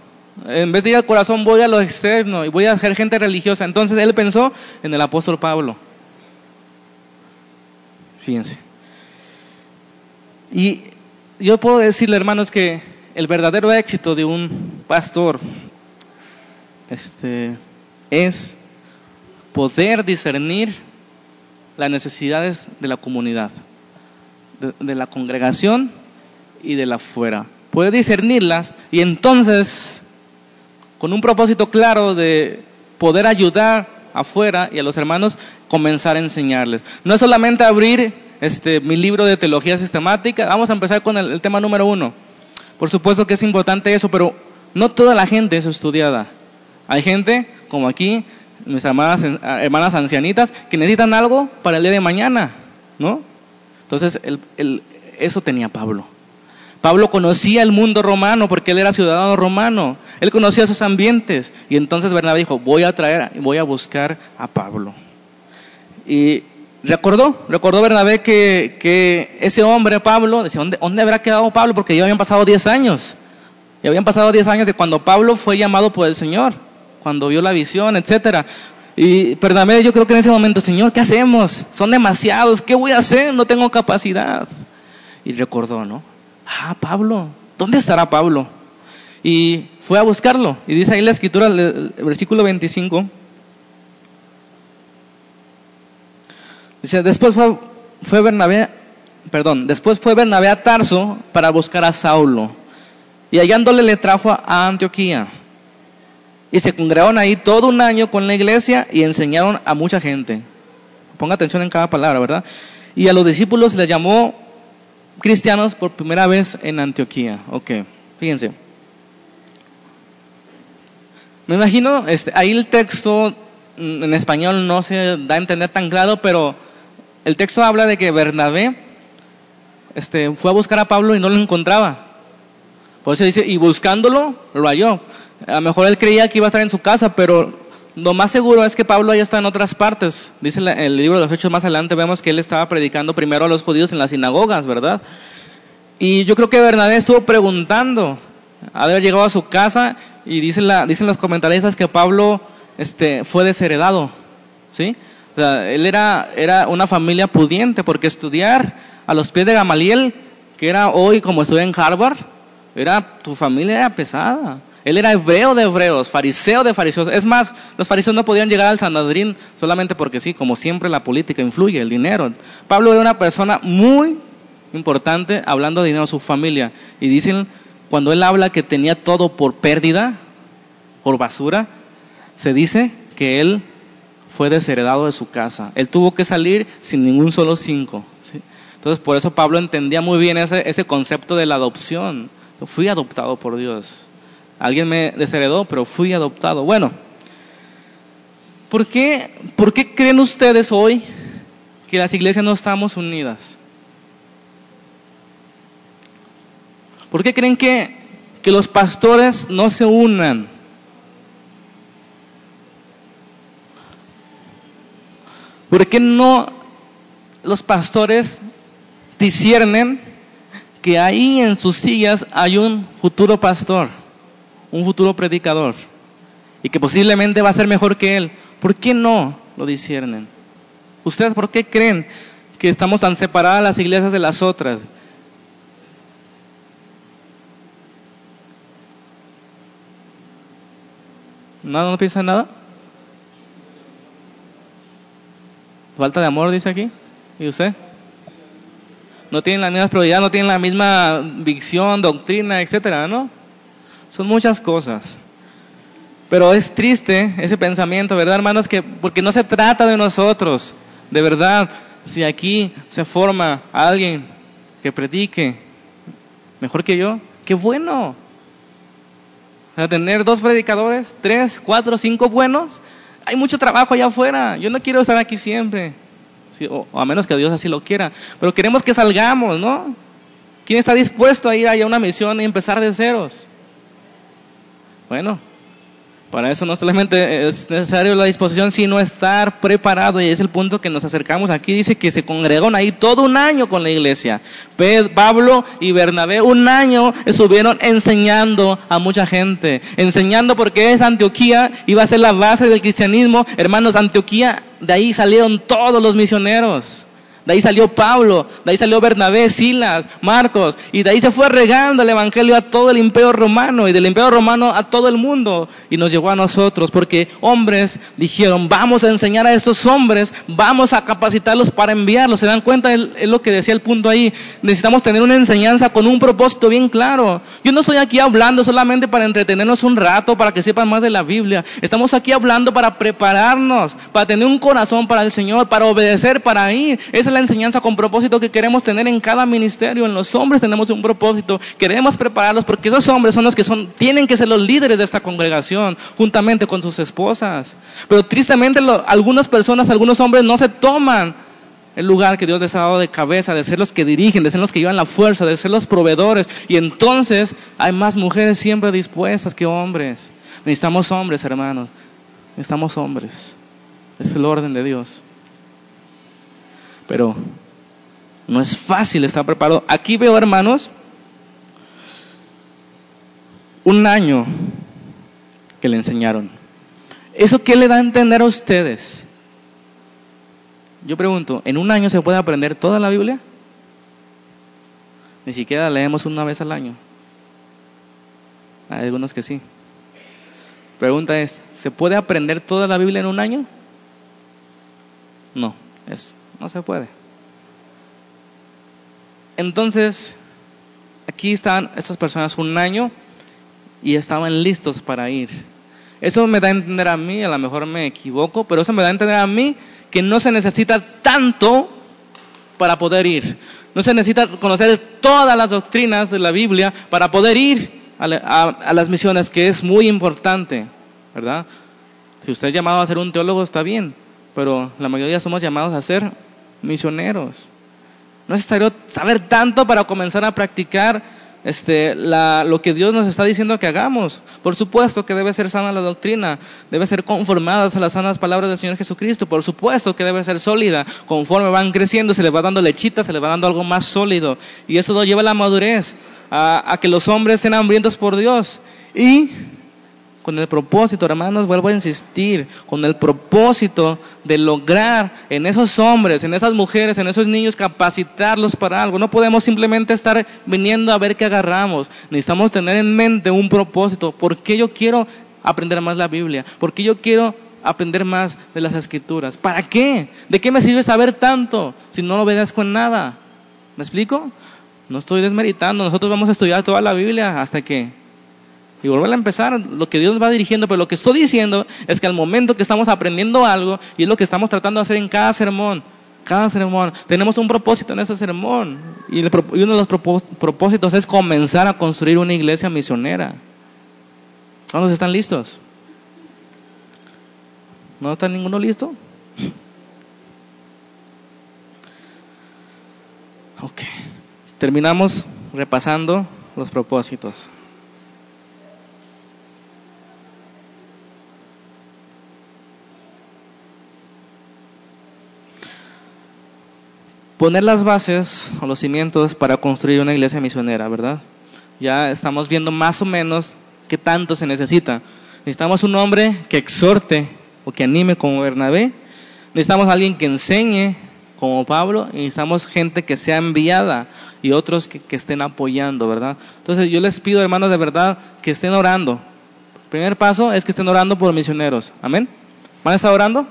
[0.47, 3.17] En vez de ir al corazón, voy a lo externo y voy a ser gente
[3.17, 3.63] religiosa.
[3.63, 4.51] Entonces él pensó
[4.83, 5.77] en el apóstol Pablo.
[8.19, 8.57] Fíjense.
[10.51, 10.81] Y
[11.39, 12.81] yo puedo decirle, hermanos, que
[13.13, 15.39] el verdadero éxito de un pastor
[16.89, 17.57] este,
[18.09, 18.55] es
[19.53, 20.73] poder discernir
[21.77, 23.51] las necesidades de la comunidad,
[24.79, 25.91] de, la congregación
[26.63, 27.45] y de la fuera.
[27.71, 30.03] Puede discernirlas y entonces,
[30.99, 32.61] con un propósito claro de
[32.97, 36.83] poder ayudar afuera y a los hermanos, comenzar a enseñarles.
[37.03, 41.41] No es solamente abrir este, mi libro de teología sistemática, vamos a empezar con el
[41.41, 42.13] tema número uno.
[42.77, 44.35] Por supuesto que es importante eso, pero
[44.73, 46.27] no toda la gente es estudiada.
[46.87, 48.25] Hay gente, como aquí,
[48.65, 52.51] mis hermanas, hermanas ancianitas, que necesitan algo para el día de mañana,
[52.99, 53.21] ¿no?
[53.83, 54.19] Entonces,
[55.19, 56.05] eso tenía Pablo.
[56.81, 59.97] Pablo conocía el mundo romano porque él era ciudadano romano.
[60.19, 61.51] Él conocía sus ambientes.
[61.67, 64.93] Y entonces Bernabé dijo, voy a traer, voy a buscar a Pablo.
[66.05, 66.43] Y
[66.85, 71.73] recordó, recordó Bernabé que, ese hombre, Pablo, decía, ¿dónde, ¿dónde habrá quedado Pablo?
[71.73, 73.15] Porque ya habían pasado 10 años.
[73.83, 76.53] Ya habían pasado 10 años de cuando Pablo fue llamado por el Señor
[77.05, 78.47] cuando vio la visión, etcétera.
[78.95, 81.63] Y perdóname, yo creo que en ese momento, Señor, ¿qué hacemos?
[81.69, 83.31] Son demasiados, ¿qué voy a hacer?
[83.31, 84.47] No tengo capacidad.
[85.23, 86.01] Y recordó, ¿no?
[86.47, 87.27] Ah, Pablo,
[87.59, 88.47] ¿dónde estará Pablo?
[89.21, 90.57] Y fue a buscarlo.
[90.65, 93.05] Y dice ahí la escritura, el versículo 25.
[96.85, 97.57] Dice, después fue,
[98.03, 98.69] fue Bernabé,
[99.31, 102.51] perdón, después fue Bernabé a Tarso para buscar a Saulo.
[103.31, 105.25] Y hallándole le trajo a Antioquía.
[106.51, 110.43] Y se congregaron ahí todo un año con la iglesia y enseñaron a mucha gente.
[111.17, 112.45] Ponga atención en cada palabra, ¿verdad?
[112.95, 114.35] Y a los discípulos les llamó
[115.21, 117.39] cristianos por primera vez en Antioquía.
[117.49, 117.71] Ok,
[118.19, 118.51] fíjense.
[121.47, 123.33] Me imagino, este, ahí el texto
[123.75, 126.55] en español no se da a entender tan claro, pero
[127.25, 128.75] el texto habla de que Bernabé
[129.95, 131.97] este, fue a buscar a Pablo y no lo encontraba.
[133.03, 134.99] Por eso dice, y buscándolo, lo halló.
[135.47, 137.59] A lo mejor él creía que iba a estar en su casa, pero
[137.95, 140.33] lo más seguro es que Pablo ya está en otras partes.
[140.41, 143.47] Dice el libro de los Hechos más adelante, vemos que él estaba predicando primero a
[143.47, 145.01] los judíos en las sinagogas, ¿verdad?
[145.97, 148.19] Y yo creo que Bernabé estuvo preguntando,
[148.73, 149.95] haber llegado a su casa
[150.25, 152.41] y dicen, la, dicen comentaristas que Pablo
[152.77, 154.11] este, fue desheredado,
[154.71, 154.95] ¿sí?
[155.37, 158.73] Él era, era una familia pudiente porque estudiar
[159.05, 160.13] a los pies de Gamaliel,
[160.57, 162.17] que era hoy como estudiar en Harvard,
[162.75, 164.59] era, tu familia era pesada.
[164.83, 167.07] Él era hebreo de hebreos, fariseo de fariseos.
[167.07, 171.03] Es más, los fariseos no podían llegar al Sanadrín solamente porque sí, como siempre la
[171.03, 172.31] política influye, el dinero.
[172.67, 174.19] Pablo era una persona muy
[174.73, 176.71] importante hablando de dinero a su familia.
[176.99, 177.47] Y dicen,
[177.89, 180.13] cuando él habla que tenía todo por pérdida,
[181.03, 181.67] por basura,
[182.35, 183.63] se dice que él
[184.35, 185.71] fue desheredado de su casa.
[185.75, 188.03] Él tuvo que salir sin ningún solo cinco.
[188.75, 192.29] Entonces, por eso Pablo entendía muy bien ese, ese concepto de la adopción.
[192.65, 194.05] Fui adoptado por Dios.
[194.59, 196.63] Alguien me desheredó, pero fui adoptado.
[196.63, 196.91] Bueno,
[198.69, 201.01] ¿por qué, ¿por qué creen ustedes hoy
[201.89, 203.57] que las iglesias no estamos unidas?
[207.09, 207.95] ¿Por qué creen que,
[208.41, 210.54] que los pastores no se unan?
[215.75, 216.47] ¿Por qué no
[217.43, 218.39] los pastores
[219.19, 219.99] disciernen
[220.81, 223.89] que ahí en sus sillas hay un futuro pastor?
[224.71, 225.75] un futuro predicador
[226.63, 230.29] y que posiblemente va a ser mejor que él, ¿por qué no lo disciernen?
[231.03, 232.07] ¿Ustedes por qué creen
[232.57, 234.79] que estamos tan separadas las iglesias de las otras?
[241.63, 242.47] ¿No, no piensan nada?
[245.97, 246.89] Falta de amor, dice aquí.
[247.39, 247.73] ¿Y usted?
[249.31, 253.29] No tienen la misma prioridad, no tienen la misma visión, doctrina, etcétera, ¿no?
[254.09, 255.17] Son muchas cosas.
[256.29, 258.67] Pero es triste ese pensamiento, ¿verdad, hermanos?
[258.67, 260.73] Que porque no se trata de nosotros.
[261.11, 261.69] De verdad,
[262.05, 264.25] si aquí se forma alguien
[264.81, 265.55] que predique
[266.59, 268.15] mejor que yo, qué bueno.
[269.89, 272.81] Tener dos predicadores, tres, cuatro, cinco buenos,
[273.25, 274.57] hay mucho trabajo allá afuera.
[274.57, 275.93] Yo no quiero estar aquí siempre,
[276.69, 278.11] o, a menos que Dios así lo quiera.
[278.39, 279.95] Pero queremos que salgamos, ¿no?
[280.65, 283.47] ¿Quién está dispuesto a ir a una misión y empezar de ceros?
[285.09, 285.39] Bueno,
[286.31, 290.19] Para eso no solamente es necesario la disposición, sino estar preparado.
[290.19, 291.73] Y es el punto que nos acercamos aquí.
[291.73, 294.41] Dice que se congregaron ahí todo un año con la iglesia.
[295.13, 299.81] Pablo y Bernabé un año estuvieron enseñando a mucha gente.
[299.97, 303.45] Enseñando porque es Antioquía, iba a ser la base del cristianismo.
[303.55, 307.04] Hermanos, Antioquía, de ahí salieron todos los misioneros.
[307.45, 311.47] De ahí salió Pablo, de ahí salió Bernabé, Silas, Marcos, y de ahí se fue
[311.49, 315.17] regando el Evangelio a todo el imperio romano y del imperio romano a todo el
[315.17, 320.33] mundo y nos llegó a nosotros porque hombres dijeron, vamos a enseñar a estos hombres,
[320.47, 322.39] vamos a capacitarlos para enviarlos.
[322.39, 322.93] ¿Se dan cuenta?
[322.93, 324.33] Es lo que decía el punto ahí.
[324.61, 327.41] Necesitamos tener una enseñanza con un propósito bien claro.
[327.63, 331.09] Yo no estoy aquí hablando solamente para entretenernos un rato, para que sepan más de
[331.09, 331.63] la Biblia.
[331.81, 336.71] Estamos aquí hablando para prepararnos, para tener un corazón para el Señor, para obedecer, para
[336.73, 336.99] ir.
[337.35, 340.05] La enseñanza con propósito que queremos tener en cada ministerio.
[340.05, 341.61] En los hombres tenemos un propósito.
[341.77, 345.03] Queremos prepararlos porque esos hombres son los que son, tienen que ser los líderes de
[345.03, 347.75] esta congregación, juntamente con sus esposas.
[348.07, 351.35] Pero tristemente algunas personas, algunos hombres no se toman
[351.95, 354.51] el lugar que Dios les ha dado de cabeza, de ser los que dirigen, de
[354.51, 356.47] ser los que llevan la fuerza, de ser los proveedores.
[356.67, 360.31] Y entonces hay más mujeres siempre dispuestas que hombres.
[360.65, 361.89] Necesitamos hombres, hermanos.
[362.57, 363.55] Necesitamos hombres.
[364.17, 365.21] Es el orden de Dios
[367.07, 367.35] pero
[368.47, 369.83] no es fácil estar preparado.
[369.87, 370.89] Aquí veo, hermanos,
[373.83, 374.45] un año
[375.81, 376.49] que le enseñaron.
[377.33, 379.27] ¿Eso qué le da a entender a ustedes?
[381.05, 383.39] Yo pregunto, ¿en un año se puede aprender toda la Biblia?
[385.45, 386.95] Ni siquiera leemos una vez al año.
[388.89, 389.61] Hay algunos que sí.
[390.99, 393.65] Pregunta es, ¿se puede aprender toda la Biblia en un año?
[395.53, 395.75] No,
[396.09, 397.07] es no se puede.
[399.57, 400.35] Entonces,
[401.27, 403.11] aquí están estas personas un año
[404.03, 405.49] y estaban listos para ir.
[406.21, 409.01] Eso me da a entender a mí, a lo mejor me equivoco, pero eso me
[409.01, 409.75] da a entender a mí
[410.11, 411.89] que no se necesita tanto
[412.77, 413.57] para poder ir.
[413.93, 418.93] No se necesita conocer todas las doctrinas de la Biblia para poder ir a, a
[418.93, 420.85] las misiones, que es muy importante,
[421.33, 421.65] ¿verdad?
[422.45, 424.13] Si usted es llamado a ser un teólogo, está bien,
[424.55, 426.31] pero la mayoría somos llamados a ser
[426.81, 427.67] misioneros.
[428.47, 431.21] No es necesario saber tanto para comenzar a practicar
[431.65, 434.39] este, lo que Dios nos está diciendo que hagamos.
[434.61, 436.59] Por supuesto que debe ser sana la doctrina,
[436.91, 439.47] debe ser conformada a las sanas palabras del Señor Jesucristo.
[439.47, 441.05] Por supuesto que debe ser sólida.
[441.25, 444.59] Conforme van creciendo, se les va dando lechita, se les va dando algo más sólido.
[444.87, 446.15] Y eso lo lleva a la madurez,
[446.51, 448.79] a, a que los hombres estén hambrientos por Dios.
[449.15, 449.49] Y
[450.45, 456.43] con el propósito, hermanos, vuelvo a insistir, con el propósito de lograr en esos hombres,
[456.43, 459.17] en esas mujeres, en esos niños, capacitarlos para algo.
[459.17, 462.11] No podemos simplemente estar viniendo a ver qué agarramos.
[462.29, 464.31] Necesitamos tener en mente un propósito.
[464.31, 465.25] ¿Por qué yo quiero
[465.63, 466.63] aprender más la Biblia?
[466.77, 469.57] ¿Por qué yo quiero aprender más de las escrituras?
[469.57, 470.29] ¿Para qué?
[470.47, 473.33] ¿De qué me sirve saber tanto si no lo obedezco en nada?
[473.97, 474.51] ¿Me explico?
[475.09, 476.03] No estoy desmeritando.
[476.03, 478.24] Nosotros vamos a estudiar toda la Biblia hasta que
[479.05, 482.19] y volver a empezar lo que Dios va dirigiendo, pero lo que estoy diciendo es
[482.19, 485.17] que al momento que estamos aprendiendo algo, y es lo que estamos tratando de hacer
[485.17, 486.01] en cada sermón,
[486.43, 488.97] cada sermón, tenemos un propósito en ese sermón,
[489.29, 493.53] y, uno de los propósitos es comenzar a construir una iglesia misionera.
[494.89, 495.77] ¿Cuántos están listos?
[498.19, 499.13] ¿No está ninguno listo?
[503.81, 504.01] Ok.
[504.79, 505.45] Terminamos
[505.75, 507.69] repasando los propósitos.
[517.57, 521.41] Poner las bases o los cimientos para construir una iglesia misionera, ¿verdad?
[521.99, 523.73] Ya estamos viendo más o menos
[524.07, 525.21] qué tanto se necesita.
[525.59, 527.47] Necesitamos un hombre que exhorte
[527.85, 529.11] o que anime como Bernabé.
[529.73, 531.15] Necesitamos alguien que enseñe
[531.59, 534.27] como Pablo necesitamos gente que sea enviada
[534.61, 536.57] y otros que, que estén apoyando, ¿verdad?
[536.79, 539.39] Entonces yo les pido, hermanos, de verdad, que estén orando.
[540.03, 542.13] El primer paso es que estén orando por misioneros.
[542.21, 542.47] Amén.
[543.03, 543.67] ¿Van a estar orando?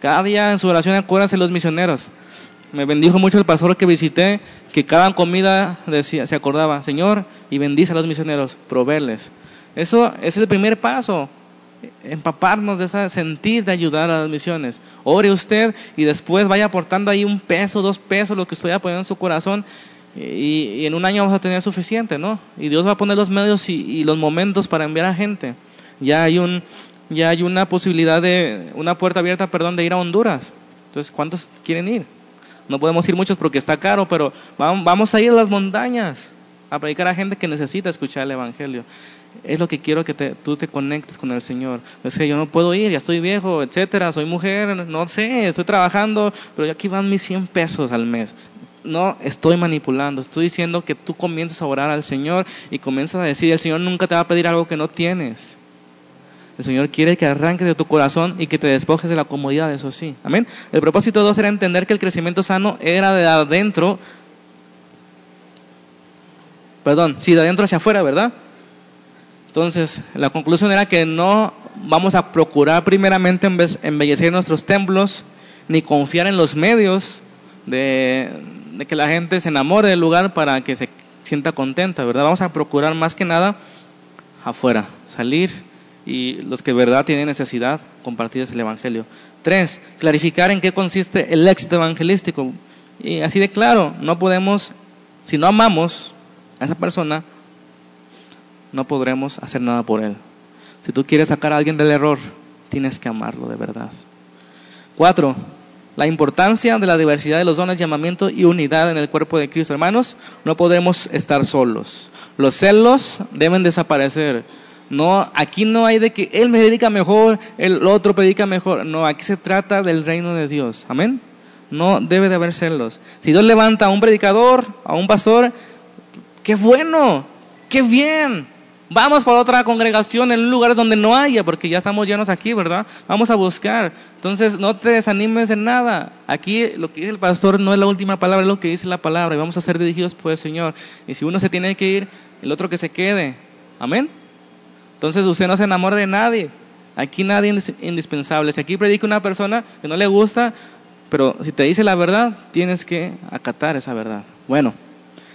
[0.00, 2.08] Cada día en su oración acuérdense los misioneros.
[2.72, 4.40] Me bendijo mucho el pastor que visité,
[4.72, 9.32] que cada comida decía, se acordaba, Señor, y bendice a los misioneros, proveerles.
[9.74, 11.28] Eso es el primer paso,
[12.04, 14.80] empaparnos de ese sentir de ayudar a las misiones.
[15.02, 18.78] Ore usted y después vaya aportando ahí un peso, dos pesos, lo que usted haya
[18.78, 19.64] poniendo en su corazón,
[20.16, 22.38] y, en un año vamos a tener suficiente, ¿no?
[22.58, 25.54] Y Dios va a poner los medios y, y los momentos para enviar a gente.
[26.00, 26.62] Ya hay un,
[27.10, 30.52] ya hay una posibilidad de, una puerta abierta, perdón, de ir a Honduras.
[30.86, 32.06] Entonces, ¿cuántos quieren ir?
[32.70, 36.28] No podemos ir muchos porque está caro, pero vamos a ir a las montañas.
[36.70, 38.84] a predicar a gente que necesita escuchar el Evangelio.
[39.42, 41.80] Es lo que quiero que tú te conectes con el Señor.
[42.04, 45.64] Es que yo no puedo ir, ya estoy viejo, etcétera, soy mujer, no sé, estoy
[45.64, 48.36] trabajando, pero aquí van mis 100 pesos al mes.
[48.84, 53.24] No estoy manipulando, estoy diciendo que tú comiences a orar al Señor y comienzas a
[53.24, 55.58] decir, el Señor nunca te va a pedir algo que no tienes.
[56.60, 59.72] El Señor quiere que arranques de tu corazón y que te despojes de la comodidad,
[59.72, 60.14] eso sí.
[60.22, 60.46] Amén.
[60.72, 63.98] El propósito dos era entender que el crecimiento sano era de adentro,
[66.84, 68.34] perdón, sí, de adentro hacia afuera, ¿verdad?
[69.46, 73.46] Entonces, la conclusión era que no vamos a procurar primeramente
[73.82, 75.24] embellecer nuestros templos,
[75.66, 77.22] ni confiar en los medios
[77.64, 78.28] de,
[78.72, 80.90] de que la gente se enamore del lugar para que se
[81.22, 82.24] sienta contenta, ¿verdad?
[82.24, 83.56] Vamos a procurar más que nada
[84.44, 85.69] afuera, salir
[86.06, 89.04] y los que de verdad tienen necesidad, compartirles el Evangelio.
[89.42, 92.52] Tres, clarificar en qué consiste el éxito evangelístico.
[93.02, 94.72] Y así de claro, no podemos,
[95.22, 96.14] si no amamos
[96.58, 97.22] a esa persona,
[98.72, 100.16] no podremos hacer nada por él.
[100.84, 102.18] Si tú quieres sacar a alguien del error,
[102.68, 103.90] tienes que amarlo de verdad.
[104.96, 105.34] Cuatro,
[105.96, 109.50] la importancia de la diversidad de los dones, llamamiento y unidad en el cuerpo de
[109.50, 109.72] Cristo.
[109.72, 112.10] Hermanos, no podemos estar solos.
[112.36, 114.44] Los celos deben desaparecer.
[114.90, 118.84] No, aquí no hay de que él me dedica mejor, el otro predica mejor.
[118.84, 120.84] No, aquí se trata del reino de Dios.
[120.88, 121.20] Amén.
[121.70, 122.98] No debe de haber celos.
[123.20, 125.52] Si Dios levanta a un predicador, a un pastor,
[126.42, 127.24] qué bueno,
[127.68, 128.48] qué bien.
[128.92, 132.84] Vamos por otra congregación en lugares donde no haya, porque ya estamos llenos aquí, ¿verdad?
[133.06, 133.92] Vamos a buscar.
[134.16, 136.10] Entonces, no te desanimes en nada.
[136.26, 138.88] Aquí lo que dice el pastor no es la última palabra, es lo que dice
[138.88, 139.36] la palabra.
[139.36, 140.74] Y vamos a ser dirigidos por el Señor.
[141.06, 142.08] Y si uno se tiene que ir,
[142.42, 143.36] el otro que se quede.
[143.78, 144.10] Amén.
[145.00, 146.50] Entonces, usted no se enamora de nadie.
[146.94, 148.52] Aquí nadie es indispensable.
[148.52, 150.52] Si aquí predica una persona que no le gusta,
[151.08, 154.24] pero si te dice la verdad, tienes que acatar esa verdad.
[154.46, 154.74] Bueno.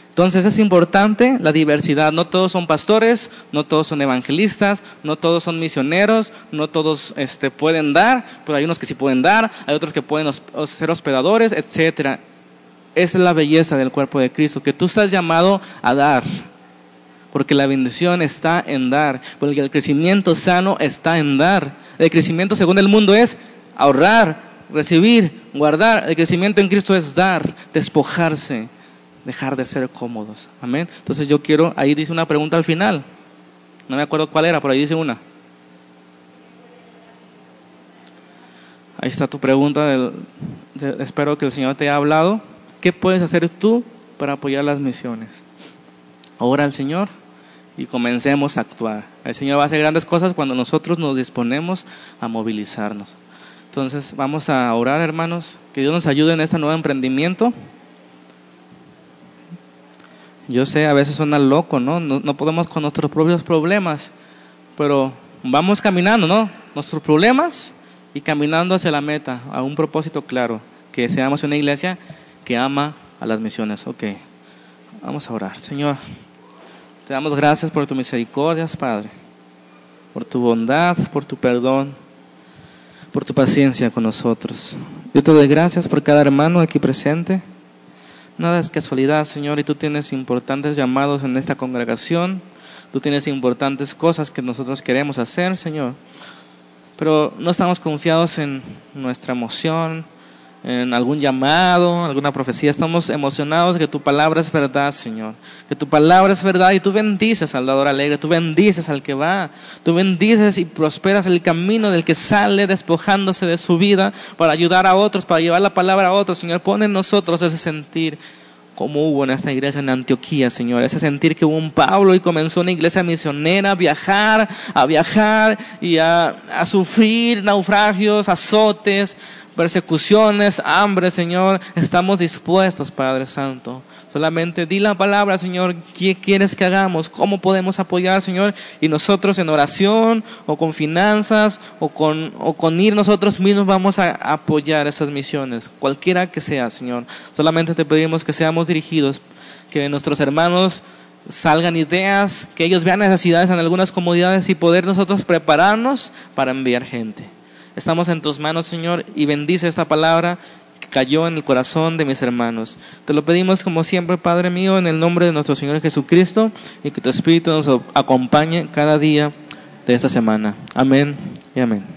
[0.09, 2.11] Entonces es importante la diversidad.
[2.11, 7.49] No todos son pastores, no todos son evangelistas, no todos son misioneros, no todos este,
[7.49, 10.31] pueden dar, pero hay unos que sí pueden dar, hay otros que pueden
[10.67, 11.53] ser hospedadores.
[11.53, 12.19] Esa
[12.93, 16.23] es la belleza del cuerpo de Cristo, que tú estás llamado a dar,
[17.35, 21.73] porque la bendición está en dar, porque el crecimiento sano está en dar.
[21.99, 23.35] El crecimiento según el mundo es
[23.75, 24.37] ahorrar,
[24.71, 26.07] recibir, guardar.
[26.07, 28.69] El crecimiento en Cristo es dar, despojarse
[29.25, 30.47] dejar de ser cómodos.
[30.61, 30.87] Amén.
[30.99, 33.03] Entonces yo quiero, ahí dice una pregunta al final.
[33.89, 35.17] No me acuerdo cuál era, pero ahí dice una.
[38.97, 40.09] Ahí está tu pregunta.
[40.99, 42.39] espero que el Señor te haya hablado.
[42.79, 43.83] ¿Qué puedes hacer tú
[44.17, 45.27] para apoyar las misiones?
[46.37, 47.09] Ora al Señor
[47.77, 49.03] y comencemos a actuar.
[49.23, 51.85] El Señor va a hacer grandes cosas cuando nosotros nos disponemos
[52.21, 53.15] a movilizarnos.
[53.69, 57.53] Entonces vamos a orar, hermanos, que Dios nos ayude en este nuevo emprendimiento.
[60.47, 61.99] Yo sé, a veces suena loco, ¿no?
[61.99, 62.37] ¿no?
[62.37, 64.11] podemos con nuestros propios problemas,
[64.77, 65.11] pero
[65.43, 66.49] vamos caminando, ¿no?
[66.75, 67.73] Nuestros problemas
[68.13, 70.61] y caminando hacia la meta, a un propósito claro,
[70.91, 71.97] que seamos una iglesia
[72.45, 73.87] que ama a las misiones.
[73.87, 74.03] Ok,
[75.01, 75.59] vamos a orar.
[75.59, 75.97] Señor,
[77.07, 79.09] te damos gracias por tu misericordia, Padre,
[80.13, 81.93] por tu bondad, por tu perdón,
[83.11, 84.75] por tu paciencia con nosotros.
[85.13, 87.43] Yo te doy gracias por cada hermano aquí presente.
[88.39, 92.41] Nada es casualidad, Señor, y tú tienes importantes llamados en esta congregación,
[92.91, 95.93] tú tienes importantes cosas que nosotros queremos hacer, Señor,
[96.97, 98.63] pero no estamos confiados en
[98.95, 100.05] nuestra emoción,
[100.67, 102.71] en algún llamado, alguna profecía.
[102.71, 105.35] Estamos emocionados de que tu palabra es verdad, Señor.
[105.69, 109.13] Que tu palabra es verdad y tú bendices al dador alegre, tú bendices al que
[109.13, 109.51] va,
[109.83, 114.87] tú bendices y prosperas el camino del que sale despojándose de su vida para ayudar
[114.87, 116.39] a otros, para llevar la palabra a otros.
[116.39, 118.17] Señor, pon en nosotros ese sentir
[118.73, 122.19] como hubo en esta iglesia en Antioquía, Señor, ese sentir que hubo un Pablo y
[122.19, 129.15] comenzó una iglesia misionera a viajar, a viajar y a, a sufrir naufragios, azotes,
[129.55, 133.81] persecuciones, hambre, Señor, estamos dispuestos, Padre Santo.
[134.11, 139.39] Solamente di la palabra, Señor, qué quieres que hagamos, cómo podemos apoyar, Señor, y nosotros
[139.39, 144.87] en oración o con finanzas o con, o con ir nosotros mismos vamos a apoyar
[144.87, 147.05] esas misiones, cualquiera que sea, Señor.
[147.33, 149.21] Solamente te pedimos que seamos dirigidos,
[149.69, 150.83] que nuestros hermanos
[151.27, 156.85] salgan ideas, que ellos vean necesidades en algunas comodidades y poder nosotros prepararnos para enviar
[156.85, 157.34] gente.
[157.75, 160.37] Estamos en tus manos, Señor, y bendice esta palabra
[160.79, 162.77] que cayó en el corazón de mis hermanos.
[163.05, 166.51] Te lo pedimos como siempre, Padre mío, en el nombre de nuestro Señor Jesucristo,
[166.83, 169.33] y que tu Espíritu nos acompañe cada día
[169.85, 170.55] de esta semana.
[170.73, 171.15] Amén
[171.53, 171.94] y amén.